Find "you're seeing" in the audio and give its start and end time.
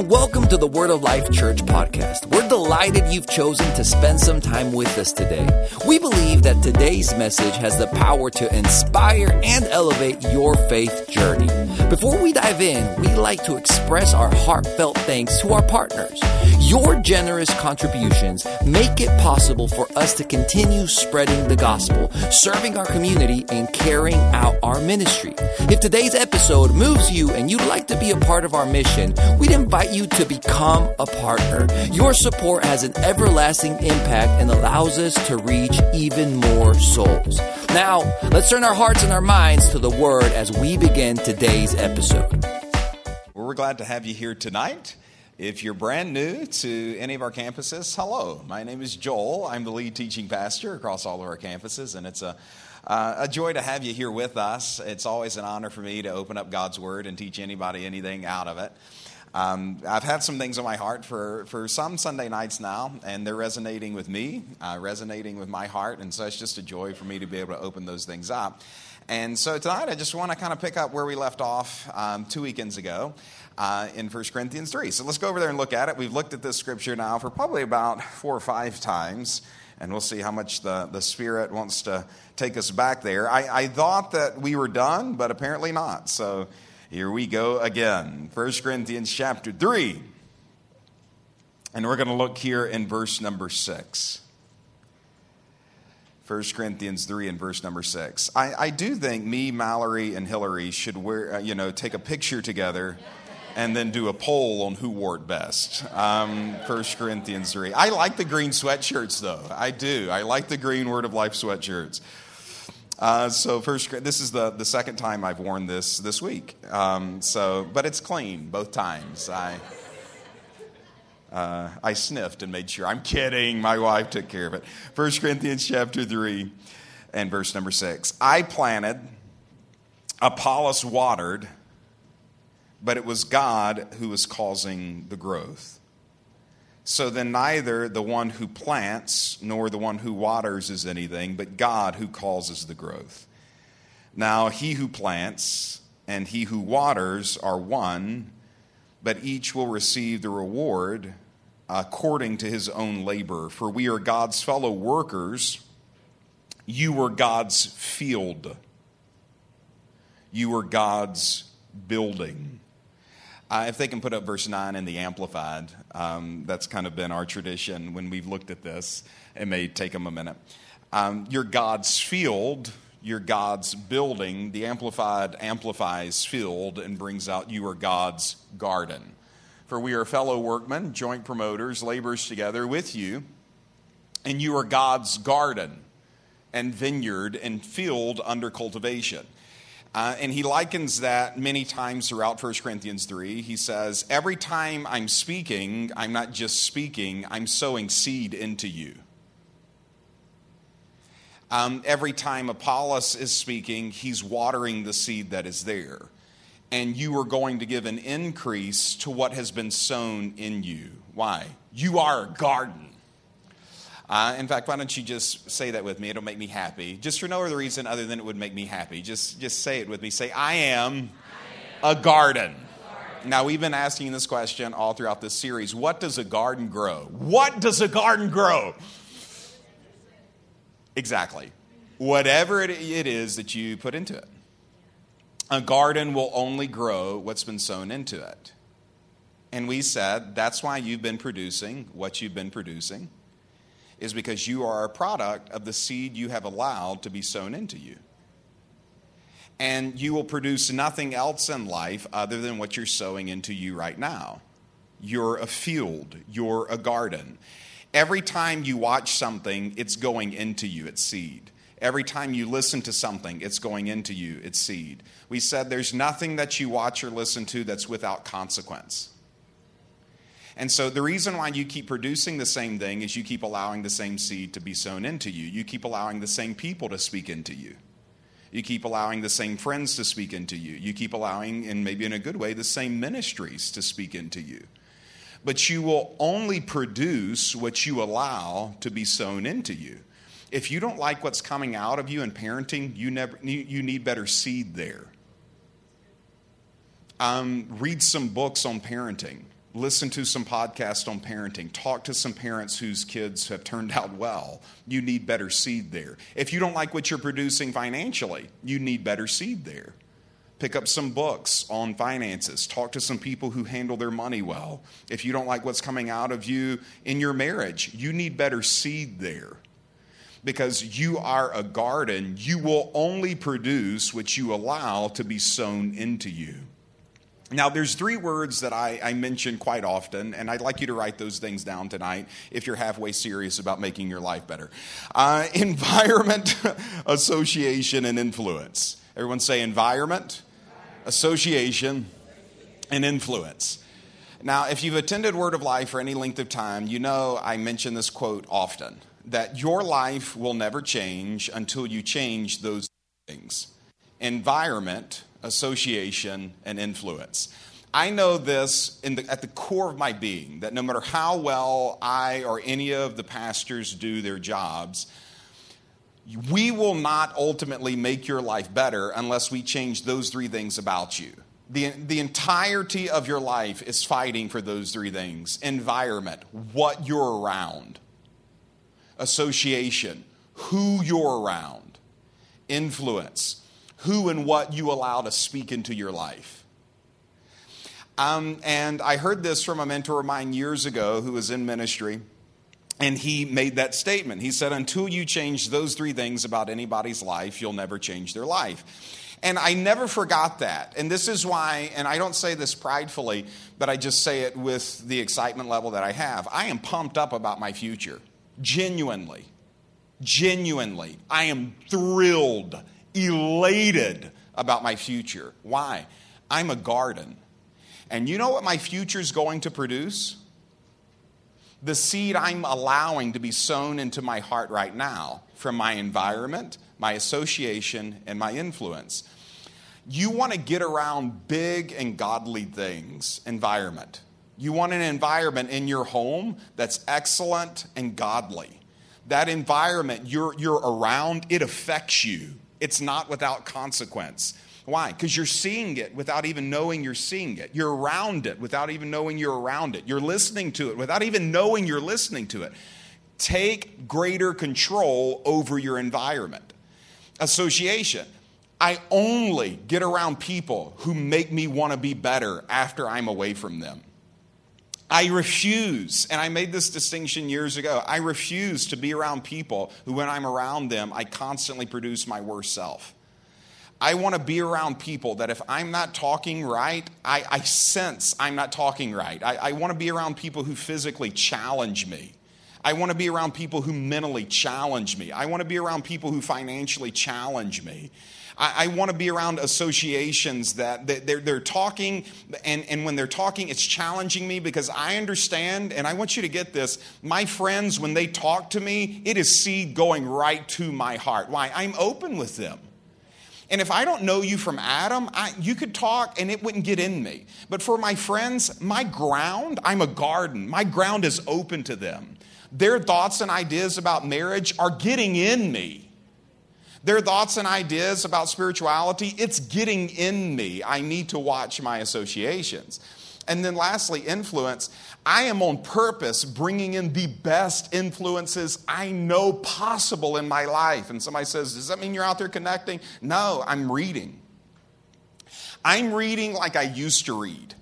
445.36-445.98, 447.04-447.58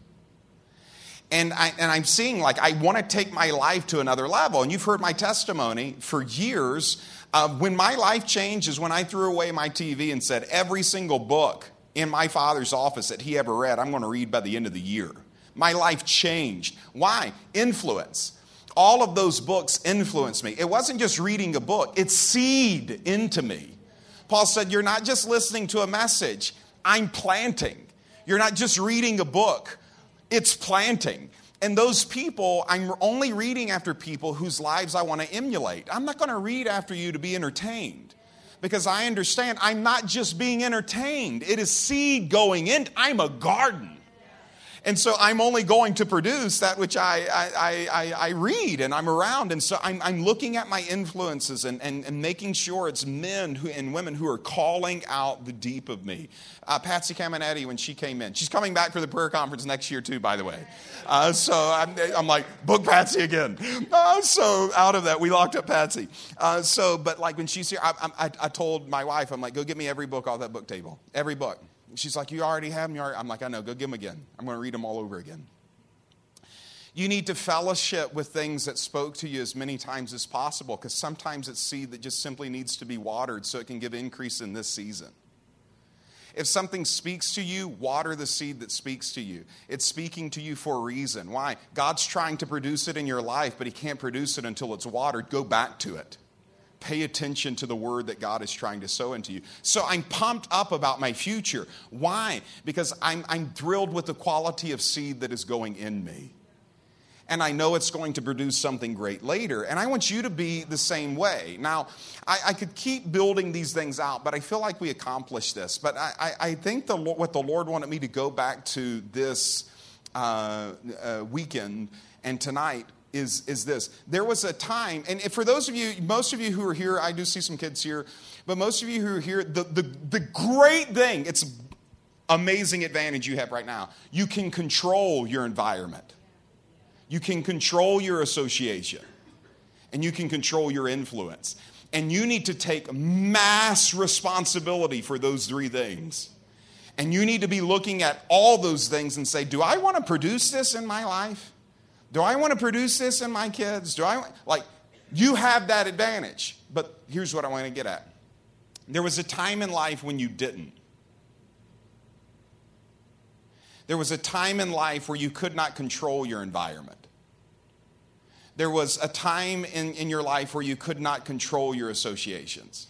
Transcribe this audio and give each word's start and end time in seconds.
And, 1.30 1.52
I, 1.52 1.74
and 1.78 1.90
I'm 1.92 2.04
seeing 2.04 2.40
like 2.40 2.58
I 2.58 2.72
want 2.80 2.96
to 2.96 3.02
take 3.02 3.32
my 3.32 3.50
life 3.50 3.86
to 3.88 4.00
another 4.00 4.26
level. 4.26 4.62
And 4.62 4.72
you've 4.72 4.84
heard 4.84 5.00
my 5.00 5.12
testimony 5.12 5.96
for 5.98 6.22
years. 6.22 7.02
Uh, 7.32 7.48
when 7.48 7.76
my 7.76 7.94
life 7.94 8.26
changed 8.26 8.68
is 8.68 8.80
when 8.80 8.92
I 8.92 9.04
threw 9.04 9.30
away 9.30 9.52
my 9.52 9.68
TV 9.68 10.12
and 10.12 10.22
said, 10.22 10.44
every 10.44 10.82
single 10.82 11.18
book 11.18 11.70
in 11.94 12.08
my 12.08 12.28
father's 12.28 12.72
office 12.72 13.08
that 13.08 13.22
he 13.22 13.36
ever 13.36 13.54
read, 13.54 13.78
I'm 13.78 13.90
going 13.90 14.02
to 14.02 14.08
read 14.08 14.30
by 14.30 14.40
the 14.40 14.56
end 14.56 14.66
of 14.66 14.72
the 14.72 14.80
year. 14.80 15.10
My 15.54 15.72
life 15.72 16.04
changed. 16.04 16.76
Why? 16.92 17.32
Influence. 17.52 18.32
All 18.76 19.02
of 19.02 19.14
those 19.14 19.40
books 19.40 19.80
influenced 19.84 20.44
me. 20.44 20.54
It 20.56 20.68
wasn't 20.68 21.00
just 21.00 21.18
reading 21.18 21.56
a 21.56 21.60
book, 21.60 21.94
it's 21.98 22.14
seed 22.14 23.02
into 23.06 23.42
me. 23.42 23.72
Paul 24.28 24.46
said, 24.46 24.70
You're 24.70 24.82
not 24.82 25.04
just 25.04 25.26
listening 25.26 25.66
to 25.68 25.80
a 25.80 25.86
message, 25.86 26.54
I'm 26.84 27.08
planting. 27.08 27.86
You're 28.24 28.38
not 28.38 28.54
just 28.54 28.78
reading 28.78 29.20
a 29.20 29.24
book, 29.24 29.78
it's 30.30 30.54
planting. 30.54 31.30
And 31.60 31.76
those 31.76 32.04
people, 32.04 32.64
I'm 32.68 32.92
only 33.00 33.32
reading 33.32 33.70
after 33.70 33.92
people 33.92 34.34
whose 34.34 34.60
lives 34.60 34.94
I 34.94 35.02
want 35.02 35.20
to 35.20 35.32
emulate. 35.32 35.88
I'm 35.92 36.04
not 36.04 36.18
going 36.18 36.30
to 36.30 36.38
read 36.38 36.68
after 36.68 36.94
you 36.94 37.12
to 37.12 37.18
be 37.18 37.34
entertained 37.34 38.14
because 38.60 38.86
I 38.86 39.06
understand 39.06 39.58
I'm 39.60 39.82
not 39.82 40.06
just 40.06 40.38
being 40.38 40.62
entertained, 40.62 41.42
it 41.42 41.58
is 41.58 41.70
seed 41.70 42.30
going 42.30 42.66
in. 42.66 42.88
I'm 42.96 43.20
a 43.20 43.28
garden. 43.28 43.97
And 44.88 44.98
so 44.98 45.14
I'm 45.20 45.42
only 45.42 45.64
going 45.64 45.92
to 45.96 46.06
produce 46.06 46.60
that 46.60 46.78
which 46.78 46.96
I, 46.96 47.26
I, 47.30 47.88
I, 47.92 48.12
I 48.12 48.28
read 48.30 48.80
and 48.80 48.94
I'm 48.94 49.06
around. 49.06 49.52
And 49.52 49.62
so 49.62 49.76
I'm, 49.82 50.00
I'm 50.00 50.22
looking 50.24 50.56
at 50.56 50.66
my 50.70 50.80
influences 50.80 51.66
and, 51.66 51.82
and, 51.82 52.06
and 52.06 52.22
making 52.22 52.54
sure 52.54 52.88
it's 52.88 53.04
men 53.04 53.54
who, 53.54 53.68
and 53.68 53.92
women 53.92 54.14
who 54.14 54.26
are 54.26 54.38
calling 54.38 55.04
out 55.06 55.44
the 55.44 55.52
deep 55.52 55.90
of 55.90 56.06
me. 56.06 56.30
Uh, 56.66 56.78
Patsy 56.78 57.12
Cameneti, 57.12 57.66
when 57.66 57.76
she 57.76 57.92
came 57.92 58.22
in, 58.22 58.32
she's 58.32 58.48
coming 58.48 58.72
back 58.72 58.92
for 58.92 59.02
the 59.02 59.06
prayer 59.06 59.28
conference 59.28 59.66
next 59.66 59.90
year 59.90 60.00
too, 60.00 60.20
by 60.20 60.36
the 60.36 60.44
way. 60.44 60.66
Uh, 61.04 61.32
so 61.32 61.52
I'm, 61.52 61.94
I'm, 62.16 62.26
like, 62.26 62.46
book 62.64 62.82
Patsy 62.82 63.20
again. 63.20 63.58
Uh, 63.92 64.22
so 64.22 64.70
out 64.74 64.94
of 64.94 65.04
that, 65.04 65.20
we 65.20 65.28
locked 65.28 65.54
up 65.54 65.66
Patsy. 65.66 66.08
Uh, 66.38 66.62
so, 66.62 66.96
but 66.96 67.18
like 67.18 67.36
when 67.36 67.46
she's 67.46 67.68
here, 67.68 67.80
I, 67.82 67.92
I, 68.18 68.30
I 68.40 68.48
told 68.48 68.88
my 68.88 69.04
wife, 69.04 69.32
I'm 69.32 69.42
like, 69.42 69.52
go 69.52 69.64
get 69.64 69.76
me 69.76 69.86
every 69.86 70.06
book 70.06 70.26
off 70.26 70.40
that 70.40 70.54
book 70.54 70.66
table. 70.66 70.98
Every 71.12 71.34
book. 71.34 71.62
She's 71.94 72.16
like, 72.16 72.30
You 72.30 72.42
already 72.42 72.70
have 72.70 72.92
them? 72.92 73.02
I'm 73.02 73.28
like, 73.28 73.42
I 73.42 73.48
know. 73.48 73.62
Go 73.62 73.72
give 73.74 73.90
them 73.90 73.94
again. 73.94 74.20
I'm 74.38 74.44
going 74.44 74.56
to 74.56 74.60
read 74.60 74.74
them 74.74 74.84
all 74.84 74.98
over 74.98 75.18
again. 75.18 75.46
You 76.94 77.08
need 77.08 77.28
to 77.28 77.34
fellowship 77.34 78.12
with 78.12 78.28
things 78.28 78.64
that 78.64 78.76
spoke 78.76 79.14
to 79.18 79.28
you 79.28 79.40
as 79.40 79.54
many 79.54 79.78
times 79.78 80.12
as 80.12 80.26
possible 80.26 80.76
because 80.76 80.94
sometimes 80.94 81.48
it's 81.48 81.60
seed 81.60 81.92
that 81.92 82.00
just 82.00 82.20
simply 82.22 82.48
needs 82.48 82.76
to 82.78 82.84
be 82.84 82.98
watered 82.98 83.46
so 83.46 83.58
it 83.58 83.68
can 83.68 83.78
give 83.78 83.94
increase 83.94 84.40
in 84.40 84.52
this 84.52 84.68
season. 84.68 85.08
If 86.34 86.46
something 86.46 86.84
speaks 86.84 87.34
to 87.34 87.42
you, 87.42 87.68
water 87.68 88.16
the 88.16 88.26
seed 88.26 88.60
that 88.60 88.70
speaks 88.70 89.12
to 89.12 89.20
you. 89.20 89.44
It's 89.68 89.84
speaking 89.84 90.30
to 90.30 90.40
you 90.40 90.56
for 90.56 90.76
a 90.76 90.80
reason. 90.80 91.30
Why? 91.30 91.56
God's 91.74 92.06
trying 92.06 92.36
to 92.38 92.46
produce 92.46 92.88
it 92.88 92.96
in 92.96 93.06
your 93.06 93.22
life, 93.22 93.54
but 93.58 93.66
He 93.66 93.72
can't 93.72 93.98
produce 93.98 94.38
it 94.38 94.44
until 94.44 94.74
it's 94.74 94.86
watered. 94.86 95.30
Go 95.30 95.44
back 95.44 95.78
to 95.80 95.96
it 95.96 96.16
pay 96.80 97.02
attention 97.02 97.56
to 97.56 97.66
the 97.66 97.76
word 97.76 98.06
that 98.06 98.20
God 98.20 98.42
is 98.42 98.52
trying 98.52 98.80
to 98.80 98.88
sow 98.88 99.12
into 99.12 99.32
you. 99.32 99.42
So 99.62 99.84
I'm 99.86 100.02
pumped 100.02 100.48
up 100.50 100.72
about 100.72 101.00
my 101.00 101.12
future. 101.12 101.66
Why? 101.90 102.42
Because 102.64 102.92
I'm, 103.02 103.24
I'm 103.28 103.50
thrilled 103.50 103.92
with 103.92 104.06
the 104.06 104.14
quality 104.14 104.72
of 104.72 104.80
seed 104.80 105.20
that 105.20 105.32
is 105.32 105.44
going 105.44 105.76
in 105.76 106.04
me. 106.04 106.30
And 107.30 107.42
I 107.42 107.52
know 107.52 107.74
it's 107.74 107.90
going 107.90 108.14
to 108.14 108.22
produce 108.22 108.56
something 108.56 108.94
great 108.94 109.22
later. 109.22 109.62
And 109.62 109.78
I 109.78 109.86
want 109.86 110.10
you 110.10 110.22
to 110.22 110.30
be 110.30 110.64
the 110.64 110.78
same 110.78 111.14
way. 111.14 111.58
Now, 111.60 111.88
I, 112.26 112.38
I 112.46 112.52
could 112.54 112.74
keep 112.74 113.12
building 113.12 113.52
these 113.52 113.74
things 113.74 114.00
out, 114.00 114.24
but 114.24 114.34
I 114.34 114.40
feel 114.40 114.60
like 114.60 114.80
we 114.80 114.88
accomplished 114.88 115.54
this. 115.54 115.76
But 115.76 115.98
I, 115.98 116.12
I, 116.18 116.32
I 116.40 116.54
think 116.54 116.86
the, 116.86 116.96
what 116.96 117.34
the 117.34 117.42
Lord 117.42 117.68
wanted 117.68 117.90
me 117.90 117.98
to 117.98 118.08
go 118.08 118.30
back 118.30 118.64
to 118.66 119.02
this 119.12 119.70
uh, 120.14 120.72
uh, 121.02 121.24
weekend 121.30 121.88
and 122.24 122.40
tonight 122.40 122.86
is, 123.12 123.46
is 123.46 123.64
this. 123.64 123.90
There 124.06 124.24
was 124.24 124.44
a 124.44 124.52
time, 124.52 125.04
and 125.08 125.20
for 125.32 125.44
those 125.44 125.68
of 125.68 125.74
you, 125.74 125.92
most 126.02 126.32
of 126.32 126.40
you 126.40 126.50
who 126.50 126.66
are 126.68 126.74
here, 126.74 127.00
I 127.00 127.12
do 127.12 127.24
see 127.24 127.40
some 127.40 127.56
kids 127.56 127.82
here, 127.82 128.06
but 128.46 128.58
most 128.58 128.82
of 128.82 128.88
you 128.88 129.00
who 129.00 129.16
are 129.16 129.20
here, 129.20 129.44
the, 129.44 129.64
the, 129.64 129.82
the 129.82 130.20
great 130.20 130.88
thing, 130.88 131.26
it's 131.26 131.44
amazing 132.28 132.84
advantage 132.84 133.26
you 133.26 133.36
have 133.36 133.52
right 133.52 133.66
now. 133.66 133.90
You 134.10 134.26
can 134.26 134.50
control 134.50 135.26
your 135.26 135.44
environment. 135.44 136.14
You 137.08 137.20
can 137.20 137.42
control 137.42 138.00
your 138.00 138.22
association. 138.22 139.02
And 139.92 140.04
you 140.04 140.12
can 140.12 140.28
control 140.28 140.70
your 140.70 140.88
influence. 140.88 141.56
And 141.92 142.12
you 142.12 142.26
need 142.26 142.46
to 142.46 142.54
take 142.54 142.92
mass 142.92 143.94
responsibility 143.94 145.00
for 145.00 145.18
those 145.18 145.46
three 145.46 145.68
things. 145.68 146.28
And 146.98 147.14
you 147.14 147.24
need 147.24 147.40
to 147.40 147.48
be 147.48 147.62
looking 147.62 148.02
at 148.02 148.24
all 148.28 148.58
those 148.58 148.88
things 148.88 149.16
and 149.16 149.26
say, 149.26 149.44
Do 149.44 149.62
I 149.62 149.78
want 149.78 149.96
to 149.96 150.02
produce 150.02 150.50
this 150.50 150.74
in 150.74 150.84
my 150.84 151.04
life? 151.04 151.52
Do 152.12 152.22
I 152.22 152.36
want 152.36 152.52
to 152.52 152.58
produce 152.58 152.98
this 152.98 153.20
in 153.20 153.30
my 153.30 153.48
kids? 153.48 153.94
Do 153.94 154.04
I 154.04 154.24
like 154.46 154.62
you 155.12 155.34
have 155.34 155.68
that 155.68 155.86
advantage. 155.86 156.56
But 156.72 157.00
here's 157.08 157.34
what 157.34 157.44
I 157.44 157.48
want 157.48 157.64
to 157.64 157.70
get 157.70 157.86
at. 157.86 158.06
There 158.86 159.02
was 159.02 159.18
a 159.18 159.22
time 159.22 159.62
in 159.62 159.70
life 159.70 160.02
when 160.02 160.18
you 160.18 160.28
didn't. 160.28 160.72
There 163.86 163.96
was 163.96 164.10
a 164.10 164.18
time 164.18 164.60
in 164.60 164.70
life 164.70 165.08
where 165.08 165.16
you 165.16 165.30
could 165.30 165.54
not 165.54 165.74
control 165.74 166.26
your 166.26 166.42
environment. 166.42 167.06
There 168.56 168.68
was 168.68 168.98
a 169.02 169.08
time 169.08 169.64
in, 169.64 169.94
in 169.94 170.10
your 170.10 170.22
life 170.22 170.54
where 170.54 170.64
you 170.64 170.76
could 170.76 171.00
not 171.00 171.24
control 171.24 171.74
your 171.74 171.88
associations. 171.88 172.88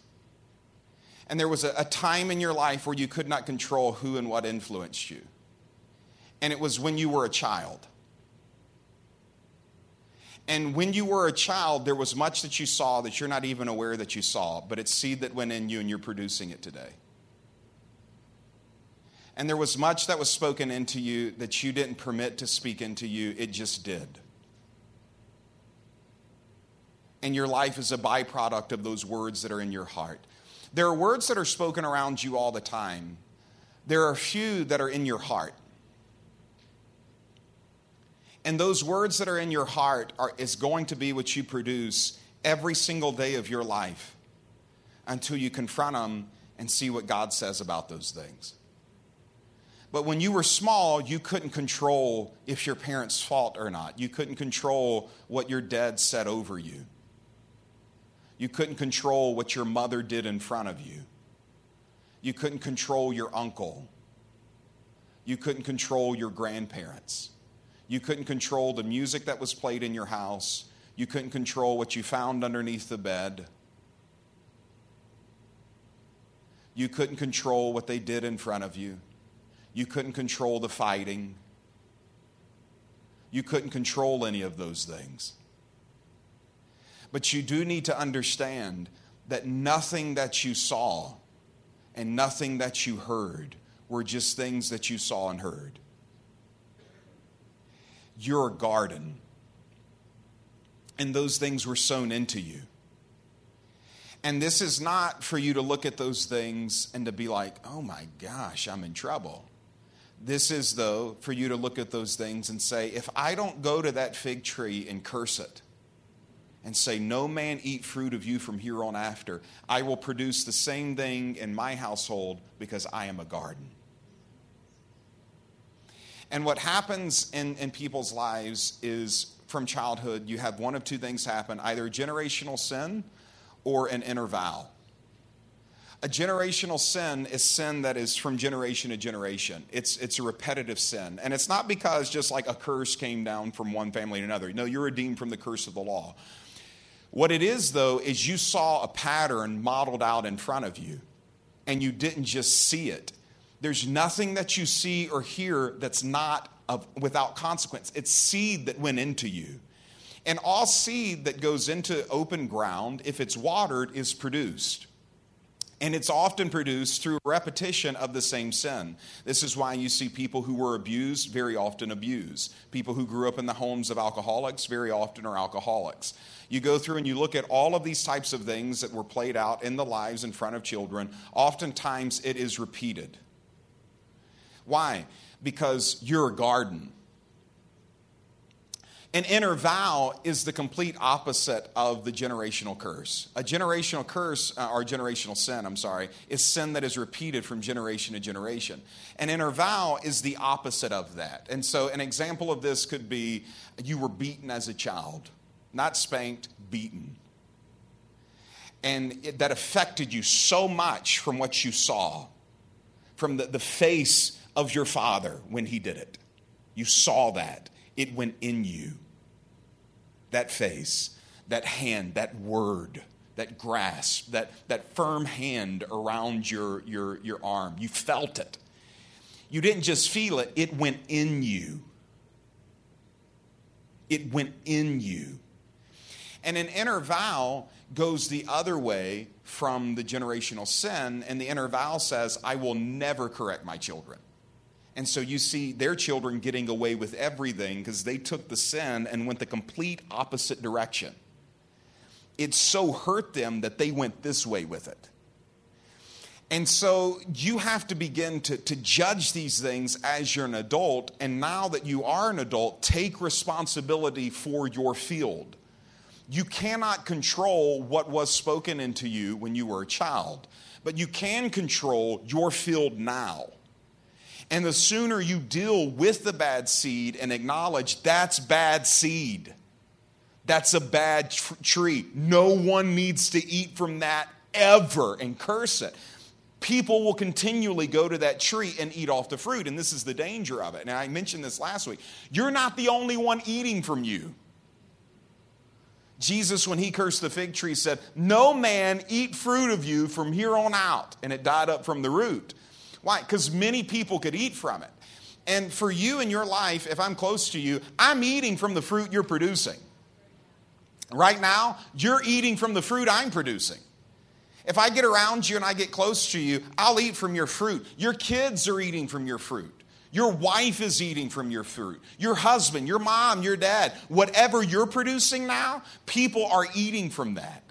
And 1.29 1.39
there 1.39 1.47
was 1.47 1.63
a, 1.63 1.73
a 1.77 1.85
time 1.85 2.31
in 2.31 2.41
your 2.41 2.55
life 2.55 2.87
where 2.87 2.97
you 2.97 3.07
could 3.07 3.29
not 3.29 3.47
control 3.47 3.93
who 3.93 4.17
and 4.17 4.29
what 4.29 4.47
influenced 4.47 5.11
you. 5.11 5.21
And 6.41 6.53
it 6.53 6.59
was 6.59 6.81
when 6.81 6.97
you 6.99 7.11
were 7.11 7.25
a 7.25 7.29
child. 7.29 7.87
And 10.49 10.75
when 10.75 10.95
you 10.95 11.05
were 11.05 11.29
a 11.29 11.33
child, 11.33 11.85
there 11.85 11.95
was 11.95 12.17
much 12.17 12.41
that 12.41 12.59
you 12.59 12.65
saw 12.65 13.03
that 13.03 13.21
you're 13.21 13.29
not 13.29 13.45
even 13.45 13.69
aware 13.69 13.97
that 13.99 14.17
you 14.17 14.23
saw, 14.23 14.63
but 14.63 14.79
it's 14.79 14.93
seed 14.93 15.21
that 15.21 15.35
went 15.35 15.53
in 15.53 15.69
you 15.69 15.79
and 15.79 15.91
you're 15.91 15.99
producing 15.99 16.51
it 16.51 16.63
today. 16.63 16.89
And 19.37 19.47
there 19.49 19.59
was 19.59 19.77
much 19.77 20.07
that 20.07 20.19
was 20.19 20.31
spoken 20.31 20.71
into 20.71 21.01
you 21.01 21.33
that 21.33 21.63
you 21.63 21.71
didn't 21.71 21.97
permit 21.97 22.39
to 22.39 22.47
speak 22.47 22.81
into 22.81 23.07
you, 23.07 23.35
it 23.37 23.53
just 23.53 23.85
did. 23.85 24.09
And 27.23 27.35
your 27.35 27.47
life 27.47 27.77
is 27.79 27.93
a 27.93 27.99
byproduct 27.99 28.73
of 28.73 28.83
those 28.83 29.05
words 29.05 29.43
that 29.43 29.53
are 29.53 29.61
in 29.61 29.71
your 29.71 29.85
heart. 29.85 30.21
There 30.73 30.87
are 30.87 30.95
words 30.95 31.29
that 31.29 31.37
are 31.37 31.45
spoken 31.45 31.85
around 31.85 32.25
you 32.25 32.39
all 32.39 32.53
the 32.53 32.61
time. 32.61 33.19
There 33.87 34.05
are 34.05 34.15
few 34.15 34.65
that 34.65 34.81
are 34.81 34.89
in 34.89 35.05
your 35.05 35.19
heart. 35.19 35.55
And 38.49 38.59
those 38.59 38.83
words 38.83 39.19
that 39.19 39.29
are 39.29 39.39
in 39.39 39.51
your 39.51 39.67
heart 39.67 40.15
are, 40.19 40.33
is 40.39 40.57
going 40.57 40.87
to 40.87 40.97
be 40.97 41.13
what 41.13 41.37
you 41.37 41.45
produce 41.45 42.19
every 42.43 42.75
single 42.75 43.13
day 43.13 43.35
of 43.35 43.51
your 43.51 43.63
life 43.63 44.17
until 45.07 45.37
you 45.37 45.51
confront 45.51 45.95
them 45.95 46.31
and 46.59 46.71
see 46.71 46.89
what 46.89 47.07
God 47.07 47.35
says 47.35 47.61
about 47.61 47.91
those 47.91 48.11
things. 48.11 48.55
But 49.93 50.07
when 50.07 50.23
you 50.23 50.33
were 50.33 50.43
small, 50.43 50.99
you 50.99 51.19
couldn't 51.19 51.51
control 51.51 52.35
if 52.47 52.67
your 52.67 52.75
parents 52.75 53.23
fought 53.23 53.59
or 53.59 53.69
not. 53.69 53.99
You 53.99 54.09
couldn't 54.09 54.37
control 54.37 55.11
what 55.27 55.51
your 55.51 55.61
dad 55.61 56.01
said 56.01 56.27
over 56.27 56.59
you. 56.59 56.87
You 58.39 58.49
couldn't 58.49 58.77
control 58.77 59.35
what 59.35 59.55
your 59.55 59.67
mother 59.67 60.01
did 60.01 60.25
in 60.25 60.39
front 60.39 60.69
of 60.69 60.81
you. 60.81 61.03
You 62.23 62.33
couldn't 62.33 62.61
control 62.61 63.13
your 63.13 63.29
uncle. 63.37 63.87
You 65.27 65.37
couldn't 65.37 65.65
control 65.65 66.17
your 66.17 66.31
grandparents. 66.31 67.29
You 67.89 68.01
couldn't 68.01 68.25
control 68.25 68.75
the 68.75 68.83
music 68.83 69.25
that 69.25 69.41
was 69.41 69.55
played 69.55 69.83
in 69.83 69.95
your 69.95 70.07
house. 70.07 70.67
You 70.95 71.07
couldn't 71.07 71.31
control 71.31 71.79
what 71.79 71.97
you 71.97 72.03
found 72.03 72.45
underneath 72.45 72.91
the 72.91 72.99
bed. 72.99 73.47
You 76.75 76.89
couldn't 76.89 77.17
control 77.17 77.73
what 77.73 77.87
they 77.87 77.99
did 77.99 78.25
in 78.25 78.37
front 78.37 78.63
of 78.63 78.77
you. 78.77 78.99
You 79.73 79.87
couldn't 79.87 80.13
control 80.13 80.61
the 80.61 80.69
fighting. 80.69 81.35
You 83.31 83.43
couldn't 83.43 83.71
control 83.71 84.27
any 84.27 84.43
of 84.43 84.59
those 84.59 84.85
things. 84.85 85.33
But 87.11 87.33
you 87.33 87.43
do 87.43 87.65
need 87.65 87.87
to 87.87 87.99
understand 87.99 88.91
that 89.29 89.47
nothing 89.47 90.15
that 90.15 90.45
you 90.45 90.55
saw 90.55 91.15
and 91.95 92.15
nothing 92.15 92.59
that 92.59 92.87
you 92.87 92.97
heard 92.97 93.57
were 93.89 94.05
just 94.05 94.37
things 94.37 94.69
that 94.71 94.91
you 94.91 94.99
saw 94.99 95.31
and 95.31 95.41
heard 95.41 95.79
your 98.19 98.51
garden. 98.51 99.17
And 100.99 101.15
those 101.15 101.39
things 101.39 101.67
were 101.67 101.77
sown 101.77 102.11
into 102.11 102.41
you. 102.41 102.61
And 104.25 104.43
this 104.43 104.61
is 104.61 104.81
not 104.81 105.23
for 105.23 105.39
you 105.39 105.55
to 105.55 105.63
look 105.63 105.87
at 105.87 105.97
those 105.97 106.25
things 106.25 106.89
and 106.93 107.07
to 107.07 107.13
be 107.13 107.29
like, 107.29 107.57
oh 107.65 107.81
my 107.81 108.09
gosh, 108.19 108.67
I'm 108.67 108.83
in 108.83 108.93
trouble. 108.93 109.45
This 110.21 110.51
is, 110.51 110.75
though, 110.75 111.17
for 111.21 111.33
you 111.33 111.49
to 111.49 111.57
look 111.57 111.79
at 111.79 111.93
those 111.93 112.17
things 112.17 112.51
and 112.51 112.61
say, 112.61 112.89
if 112.89 113.09
I 113.15 113.37
don't 113.37 113.63
go 113.63 113.81
to 113.81 113.93
that 113.93 114.17
fig 114.17 114.43
tree 114.43 114.89
and 114.89 115.05
curse 115.05 115.39
it 115.39 115.63
and 116.65 116.77
say, 116.77 116.99
No 116.99 117.29
man 117.29 117.61
eat 117.63 117.85
fruit 117.85 118.15
of 118.15 118.27
you 118.27 118.41
from 118.41 118.59
here 118.59 118.83
on 118.83 118.97
after, 118.97 119.41
I 119.69 119.83
will 119.83 119.97
produce 119.97 120.43
the 120.43 120.53
same 120.53 120.97
thing 120.97 121.37
in 121.37 121.55
my 121.55 121.77
household 121.77 122.41
because 122.59 122.87
I 122.93 123.07
am 123.07 123.21
a 123.21 123.25
garden. 123.25 123.71
And 126.31 126.45
what 126.45 126.59
happens 126.59 127.31
in, 127.33 127.57
in 127.57 127.71
people's 127.71 128.13
lives 128.13 128.79
is 128.83 129.35
from 129.47 129.65
childhood, 129.65 130.29
you 130.29 130.39
have 130.39 130.61
one 130.61 130.75
of 130.75 130.85
two 130.85 130.99
things 130.99 131.25
happen 131.25 131.59
either 131.61 131.89
generational 131.89 132.59
sin 132.59 133.05
or 133.65 133.89
an 133.89 134.03
inner 134.03 134.27
vow. 134.27 134.69
A 136.01 136.09
generational 136.09 136.79
sin 136.79 137.27
is 137.27 137.43
sin 137.43 137.83
that 137.83 137.97
is 137.97 138.15
from 138.15 138.37
generation 138.37 138.91
to 138.91 138.97
generation. 138.97 139.65
It's, 139.73 139.97
it's 139.97 140.21
a 140.21 140.23
repetitive 140.23 140.79
sin. 140.79 141.19
And 141.21 141.35
it's 141.35 141.49
not 141.49 141.67
because 141.67 142.09
just 142.09 142.31
like 142.31 142.49
a 142.49 142.55
curse 142.55 142.95
came 142.95 143.25
down 143.25 143.51
from 143.51 143.73
one 143.73 143.91
family 143.91 144.21
to 144.21 144.25
another. 144.25 144.53
No, 144.53 144.65
you're 144.65 144.83
redeemed 144.83 145.19
from 145.19 145.29
the 145.29 145.37
curse 145.37 145.67
of 145.67 145.75
the 145.75 145.81
law. 145.81 146.15
What 147.11 147.33
it 147.33 147.43
is, 147.43 147.73
though, 147.73 147.99
is 147.99 148.29
you 148.29 148.37
saw 148.37 148.85
a 148.85 148.89
pattern 148.89 149.61
modeled 149.61 150.03
out 150.03 150.25
in 150.25 150.37
front 150.37 150.67
of 150.67 150.79
you, 150.79 151.01
and 151.67 151.83
you 151.83 151.91
didn't 151.91 152.25
just 152.25 152.69
see 152.69 152.91
it, 152.91 153.13
there's 153.61 153.87
nothing 153.87 154.35
that 154.35 154.57
you 154.57 154.67
see 154.67 155.09
or 155.09 155.23
hear 155.23 155.75
that's 155.79 156.03
not 156.05 156.49
of, 156.69 156.87
without 157.01 157.37
consequence. 157.37 157.91
It's 157.95 158.11
seed 158.11 158.67
that 158.67 158.79
went 158.79 158.99
into 158.99 159.29
you. 159.29 159.61
And 160.27 160.39
all 160.45 160.67
seed 160.67 161.25
that 161.25 161.41
goes 161.41 161.69
into 161.69 162.07
open 162.09 162.49
ground, 162.49 163.03
if 163.05 163.21
it's 163.21 163.37
watered, 163.37 163.97
is 163.97 164.13
produced. 164.13 164.87
And 165.81 165.95
it's 165.95 166.11
often 166.11 166.51
produced 166.51 167.03
through 167.03 167.21
repetition 167.25 167.95
of 167.97 168.13
the 168.13 168.21
same 168.21 168.51
sin. 168.51 168.97
This 169.25 169.45
is 169.45 169.57
why 169.57 169.75
you 169.75 169.89
see 169.89 170.09
people 170.09 170.43
who 170.43 170.55
were 170.55 170.75
abused 170.75 171.33
very 171.33 171.55
often 171.55 171.93
abuse. 171.93 172.51
People 172.73 172.95
who 172.95 173.07
grew 173.07 173.29
up 173.29 173.39
in 173.39 173.47
the 173.47 173.53
homes 173.53 173.89
of 173.91 173.97
alcoholics 173.97 174.67
very 174.67 174.91
often 174.91 175.25
are 175.25 175.39
alcoholics. 175.39 176.15
You 176.49 176.61
go 176.61 176.79
through 176.79 176.97
and 176.97 177.07
you 177.07 177.17
look 177.17 177.37
at 177.37 177.45
all 177.49 177.77
of 177.77 177.85
these 177.85 178.03
types 178.03 178.33
of 178.33 178.43
things 178.43 178.81
that 178.81 178.93
were 178.93 179.05
played 179.05 179.37
out 179.37 179.63
in 179.63 179.77
the 179.77 179.85
lives 179.85 180.25
in 180.25 180.33
front 180.33 180.57
of 180.57 180.65
children. 180.65 181.11
Oftentimes 181.33 182.21
it 182.25 182.37
is 182.37 182.59
repeated. 182.59 183.17
Why? 184.69 185.07
Because 185.43 185.97
you're 186.03 186.29
a 186.29 186.35
garden. 186.35 186.93
An 189.15 189.25
inner 189.25 189.55
vow 189.55 190.21
is 190.23 190.45
the 190.45 190.53
complete 190.53 190.95
opposite 191.01 191.71
of 191.75 192.05
the 192.05 192.13
generational 192.13 192.77
curse. 192.77 193.29
A 193.35 193.43
generational 193.43 194.07
curse, 194.07 194.53
uh, 194.59 194.71
or 194.71 194.85
generational 194.85 195.35
sin, 195.35 195.65
I'm 195.65 195.77
sorry, 195.77 196.11
is 196.29 196.45
sin 196.45 196.75
that 196.75 196.85
is 196.85 196.99
repeated 196.99 197.47
from 197.47 197.63
generation 197.63 198.15
to 198.15 198.21
generation. 198.21 198.83
An 199.19 199.31
inner 199.31 199.51
vow 199.51 199.99
is 200.05 200.21
the 200.21 200.37
opposite 200.37 200.93
of 200.93 201.17
that. 201.17 201.47
And 201.49 201.65
so, 201.65 201.89
an 201.89 202.03
example 202.03 202.53
of 202.53 202.61
this 202.61 202.85
could 202.85 203.09
be 203.09 203.45
you 203.83 203.97
were 203.97 204.11
beaten 204.11 204.51
as 204.51 204.69
a 204.69 204.75
child, 204.75 205.31
not 205.73 205.97
spanked, 205.97 206.49
beaten. 206.71 207.17
And 208.83 209.25
it, 209.25 209.39
that 209.39 209.51
affected 209.51 210.13
you 210.13 210.23
so 210.23 210.69
much 210.69 211.21
from 211.21 211.39
what 211.39 211.65
you 211.65 211.73
saw, 211.73 212.27
from 213.17 213.39
the, 213.39 213.47
the 213.47 213.59
face 213.59 214.38
of 214.57 214.75
your 214.75 214.85
father 214.85 215.41
when 215.49 215.67
he 215.67 215.79
did 215.79 215.97
it. 215.97 216.19
You 216.75 216.85
saw 216.85 217.33
that 217.33 217.71
it 217.97 218.15
went 218.15 218.37
in 218.41 218.65
you. 218.65 218.93
That 220.31 220.51
face, 220.51 221.17
that 221.49 221.65
hand, 221.65 222.15
that 222.15 222.39
word, 222.39 223.03
that 223.37 223.59
grasp, 223.59 224.33
that, 224.33 224.53
that 224.69 224.95
firm 224.95 225.25
hand 225.25 225.85
around 225.91 226.51
your, 226.51 226.83
your, 226.87 227.19
your 227.19 227.41
arm. 227.43 227.77
You 227.79 227.89
felt 227.89 228.39
it. 228.39 228.59
You 229.51 229.61
didn't 229.61 229.83
just 229.83 230.11
feel 230.11 230.39
it, 230.39 230.53
it 230.55 230.77
went 230.77 230.99
in 231.09 231.43
you. 231.43 231.83
It 234.11 234.33
went 234.33 234.55
in 234.65 235.01
you. 235.01 235.39
And 236.45 236.57
an 236.57 236.69
inner 236.69 237.01
vow 237.01 237.67
goes 237.95 238.29
the 238.29 238.45
other 238.49 238.79
way 238.79 239.29
from 239.43 239.95
the 239.95 240.05
generational 240.05 240.67
sin, 240.67 241.25
and 241.27 241.41
the 241.41 241.49
inner 241.49 241.69
vow 241.69 241.99
says, 241.99 242.39
I 242.45 242.57
will 242.57 242.75
never 242.75 243.29
correct 243.29 243.65
my 243.65 243.77
children. 243.77 244.19
And 244.99 245.09
so 245.09 245.21
you 245.21 245.39
see 245.39 245.71
their 245.71 245.95
children 245.95 246.41
getting 246.41 246.69
away 246.69 246.97
with 246.97 247.15
everything 247.15 247.79
because 247.79 248.03
they 248.03 248.19
took 248.19 248.49
the 248.49 248.57
sin 248.57 249.07
and 249.07 249.29
went 249.29 249.39
the 249.39 249.47
complete 249.47 250.03
opposite 250.11 250.61
direction. 250.61 251.15
It 252.37 252.53
so 252.53 252.91
hurt 252.91 253.33
them 253.33 253.61
that 253.61 253.79
they 253.79 253.93
went 253.93 254.23
this 254.23 254.45
way 254.45 254.65
with 254.65 254.89
it. 254.89 255.09
And 256.51 256.69
so 256.69 257.21
you 257.33 257.59
have 257.59 257.87
to 257.87 257.95
begin 257.95 258.41
to, 258.41 258.57
to 258.57 258.75
judge 258.75 259.35
these 259.35 259.61
things 259.61 260.03
as 260.03 260.35
you're 260.35 260.47
an 260.47 260.57
adult. 260.57 261.13
And 261.21 261.39
now 261.39 261.69
that 261.69 261.87
you 261.87 262.03
are 262.03 262.31
an 262.31 262.41
adult, 262.41 262.83
take 262.83 263.21
responsibility 263.21 264.31
for 264.31 264.67
your 264.67 264.97
field. 264.97 265.55
You 266.29 266.43
cannot 266.43 267.07
control 267.07 267.85
what 267.85 268.11
was 268.11 268.35
spoken 268.35 268.81
into 268.81 269.07
you 269.07 269.37
when 269.37 269.55
you 269.55 269.65
were 269.67 269.83
a 269.83 269.87
child, 269.87 270.49
but 270.83 270.99
you 270.99 271.07
can 271.07 271.51
control 271.51 272.25
your 272.27 272.51
field 272.51 272.99
now. 272.99 273.51
And 274.51 274.65
the 274.65 274.73
sooner 274.73 275.21
you 275.21 275.39
deal 275.39 275.89
with 275.89 276.25
the 276.25 276.33
bad 276.33 276.69
seed 276.69 277.17
and 277.17 277.33
acknowledge 277.33 278.03
that's 278.03 278.41
bad 278.41 278.87
seed, 278.87 279.55
that's 280.47 280.73
a 280.73 280.81
bad 280.81 281.31
tr- 281.31 281.55
tree. 281.63 282.07
No 282.15 282.49
one 282.49 282.95
needs 282.95 283.31
to 283.31 283.47
eat 283.47 283.77
from 283.77 283.99
that 283.99 284.29
ever 284.55 285.15
and 285.21 285.39
curse 285.39 285.83
it. 285.83 285.95
People 286.61 287.05
will 287.05 287.15
continually 287.15 287.87
go 287.87 288.09
to 288.09 288.19
that 288.19 288.41
tree 288.41 288.75
and 288.81 288.95
eat 288.97 289.09
off 289.09 289.29
the 289.29 289.39
fruit, 289.39 289.69
and 289.69 289.79
this 289.79 289.93
is 289.93 290.03
the 290.03 290.15
danger 290.15 290.63
of 290.63 290.75
it. 290.75 290.83
And 290.83 290.91
I 290.91 291.07
mentioned 291.07 291.45
this 291.45 291.61
last 291.61 291.87
week. 291.87 292.01
You're 292.33 292.51
not 292.51 292.77
the 292.77 292.89
only 292.89 293.17
one 293.17 293.43
eating 293.47 293.83
from 293.83 294.03
you. 294.03 294.35
Jesus, 296.19 296.67
when 296.67 296.79
he 296.79 296.91
cursed 296.91 297.21
the 297.21 297.31
fig 297.31 297.55
tree, 297.55 297.77
said, 297.77 298.01
No 298.17 298.53
man 298.53 299.03
eat 299.09 299.37
fruit 299.37 299.71
of 299.71 299.85
you 299.85 300.09
from 300.09 300.33
here 300.33 300.57
on 300.57 300.75
out. 300.75 301.15
And 301.23 301.33
it 301.33 301.45
died 301.45 301.69
up 301.69 301.85
from 301.85 302.03
the 302.03 302.11
root. 302.11 302.55
Why? 303.03 303.21
Because 303.21 303.51
many 303.51 303.83
people 303.83 304.19
could 304.19 304.35
eat 304.35 304.55
from 304.55 304.83
it. 304.83 304.91
And 305.47 305.73
for 305.73 305.91
you 305.91 306.21
in 306.21 306.31
your 306.31 306.45
life, 306.45 306.87
if 306.87 307.01
I'm 307.01 307.15
close 307.15 307.51
to 307.51 307.59
you, 307.59 307.81
I'm 307.99 308.23
eating 308.23 308.57
from 308.57 308.75
the 308.75 308.83
fruit 308.83 309.13
you're 309.13 309.23
producing. 309.23 309.79
Right 311.11 311.41
now, 311.41 311.79
you're 311.95 312.21
eating 312.25 312.57
from 312.57 312.75
the 312.75 312.83
fruit 312.83 313.09
I'm 313.11 313.31
producing. 313.31 313.79
If 314.67 314.77
I 314.77 314.91
get 314.91 315.07
around 315.07 315.49
you 315.49 315.57
and 315.57 315.65
I 315.65 315.73
get 315.73 315.91
close 315.91 316.33
to 316.33 316.39
you, 316.39 316.63
I'll 316.77 317.01
eat 317.01 317.17
from 317.17 317.35
your 317.35 317.47
fruit. 317.47 317.87
Your 317.97 318.13
kids 318.13 318.69
are 318.69 318.79
eating 318.79 319.09
from 319.09 319.27
your 319.27 319.39
fruit. 319.39 319.73
Your 320.11 320.31
wife 320.33 320.83
is 320.83 321.01
eating 321.03 321.31
from 321.31 321.51
your 321.51 321.65
fruit. 321.65 322.03
Your 322.19 322.35
husband, 322.35 322.87
your 322.87 322.99
mom, 322.99 323.43
your 323.43 323.57
dad, 323.57 323.93
whatever 324.09 324.63
you're 324.63 324.87
producing 324.87 325.47
now, 325.47 325.83
people 326.05 326.45
are 326.47 326.67
eating 326.75 327.09
from 327.09 327.35
that. 327.35 327.63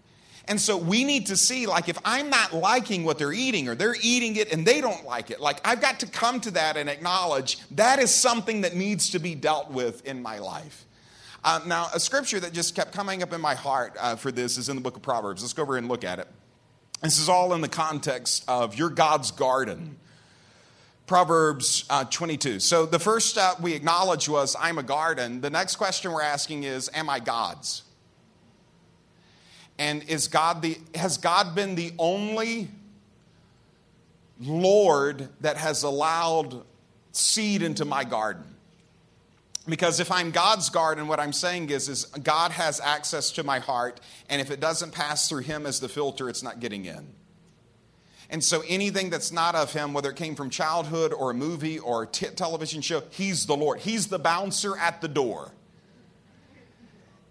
And 0.50 0.62
so 0.62 0.78
we 0.78 1.04
need 1.04 1.28
to 1.28 1.36
see, 1.36 1.68
like, 1.68 1.90
if 1.90 1.98
I'm 2.06 2.30
not 2.30 2.54
liking 2.54 3.04
what 3.04 3.18
they're 3.18 3.34
eating 3.34 3.68
or 3.68 3.76
they're 3.76 3.98
eating 4.02 4.38
it 4.38 4.54
and 4.54 4.66
they 4.66 4.80
don't 4.80 5.06
like 5.06 5.30
it, 5.30 5.42
like, 5.42 5.60
I've 5.68 5.82
got 5.82 6.00
to 6.00 6.08
come 6.08 6.40
to 6.42 6.52
that 6.52 6.78
and 6.78 6.90
acknowledge 6.90 7.58
that 7.72 8.00
is 8.00 8.14
something 8.16 8.62
that 8.62 8.74
needs 8.74 9.10
to 9.10 9.20
be 9.20 9.36
dealt 9.36 9.72
with 9.72 10.06
in 10.06 10.22
my 10.22 10.40
life. 10.40 10.86
Uh, 11.44 11.60
now, 11.66 11.88
a 11.94 12.00
scripture 12.00 12.40
that 12.40 12.54
just 12.54 12.76
kept 12.76 12.94
coming 12.94 13.22
up 13.24 13.34
in 13.34 13.42
my 13.42 13.56
heart 13.56 13.96
uh, 14.00 14.16
for 14.16 14.32
this 14.32 14.58
is 14.58 14.70
in 14.70 14.76
the 14.76 14.82
book 14.82 14.96
of 14.96 15.02
Proverbs. 15.02 15.42
Let's 15.42 15.54
go 15.54 15.64
over 15.64 15.78
and 15.78 15.90
look 15.90 16.04
at 16.04 16.20
it. 16.20 16.28
This 17.02 17.20
is 17.20 17.30
all 17.30 17.54
in 17.54 17.62
the 17.62 17.70
context 17.70 18.44
of 18.48 18.76
your 18.76 18.90
God's 18.90 19.32
garden. 19.32 19.98
Proverbs 21.08 21.86
uh, 21.90 22.04
22. 22.06 22.60
So 22.60 22.86
the 22.86 23.00
first 23.00 23.38
we 23.62 23.74
acknowledge 23.74 24.28
was, 24.28 24.56
I'm 24.60 24.78
a 24.78 24.84
garden. 24.84 25.42
The 25.42 25.50
next 25.50 25.76
question 25.76 26.12
we're 26.12 26.22
asking 26.22 26.64
is, 26.64 26.90
Am 26.94 27.10
I 27.10 27.20
God's? 27.20 27.84
And 29.80 30.04
is 30.04 30.28
God 30.28 30.62
the, 30.62 30.78
has 30.96 31.18
God 31.18 31.54
been 31.54 31.76
the 31.76 31.92
only 32.00 32.70
Lord 34.40 35.30
that 35.42 35.58
has 35.58 35.84
allowed 35.84 36.64
seed 37.12 37.62
into 37.62 37.86
my 37.86 38.04
garden? 38.04 38.44
Because 39.68 40.00
if 40.00 40.12
I'm 40.12 40.32
God's 40.32 40.70
garden, 40.70 41.08
what 41.08 41.20
I'm 41.20 41.34
saying 41.34 41.70
is, 41.70 41.90
is 41.90 42.06
God 42.06 42.52
has 42.52 42.80
access 42.80 43.32
to 43.32 43.44
my 43.44 43.60
heart, 43.60 44.00
and 44.30 44.42
if 44.42 44.50
it 44.50 44.60
doesn't 44.60 44.92
pass 44.92 45.28
through 45.28 45.42
Him 45.42 45.66
as 45.66 45.80
the 45.80 45.90
filter, 45.90 46.30
it's 46.30 46.42
not 46.42 46.60
getting 46.60 46.86
in. 46.86 47.06
And 48.30 48.44
so 48.44 48.64
anything 48.68 49.10
that's 49.10 49.32
not 49.32 49.56
of 49.56 49.74
Him, 49.74 49.94
whether 49.94 50.10
it 50.10 50.16
came 50.16 50.36
from 50.36 50.50
childhood 50.50 51.14
or 51.14 51.32
a 51.32 51.34
movie 51.34 51.80
or 51.80 52.04
a 52.04 52.08
t- 52.08 52.28
television 52.28 52.82
show, 52.82 53.04
He's 53.10 53.46
the 53.46 53.58
Lord. 53.58 53.82
He's 53.82 54.08
the 54.08 54.20
bouncer 54.20 54.78
at 54.78 55.02
the 55.02 55.08
door 55.08 55.52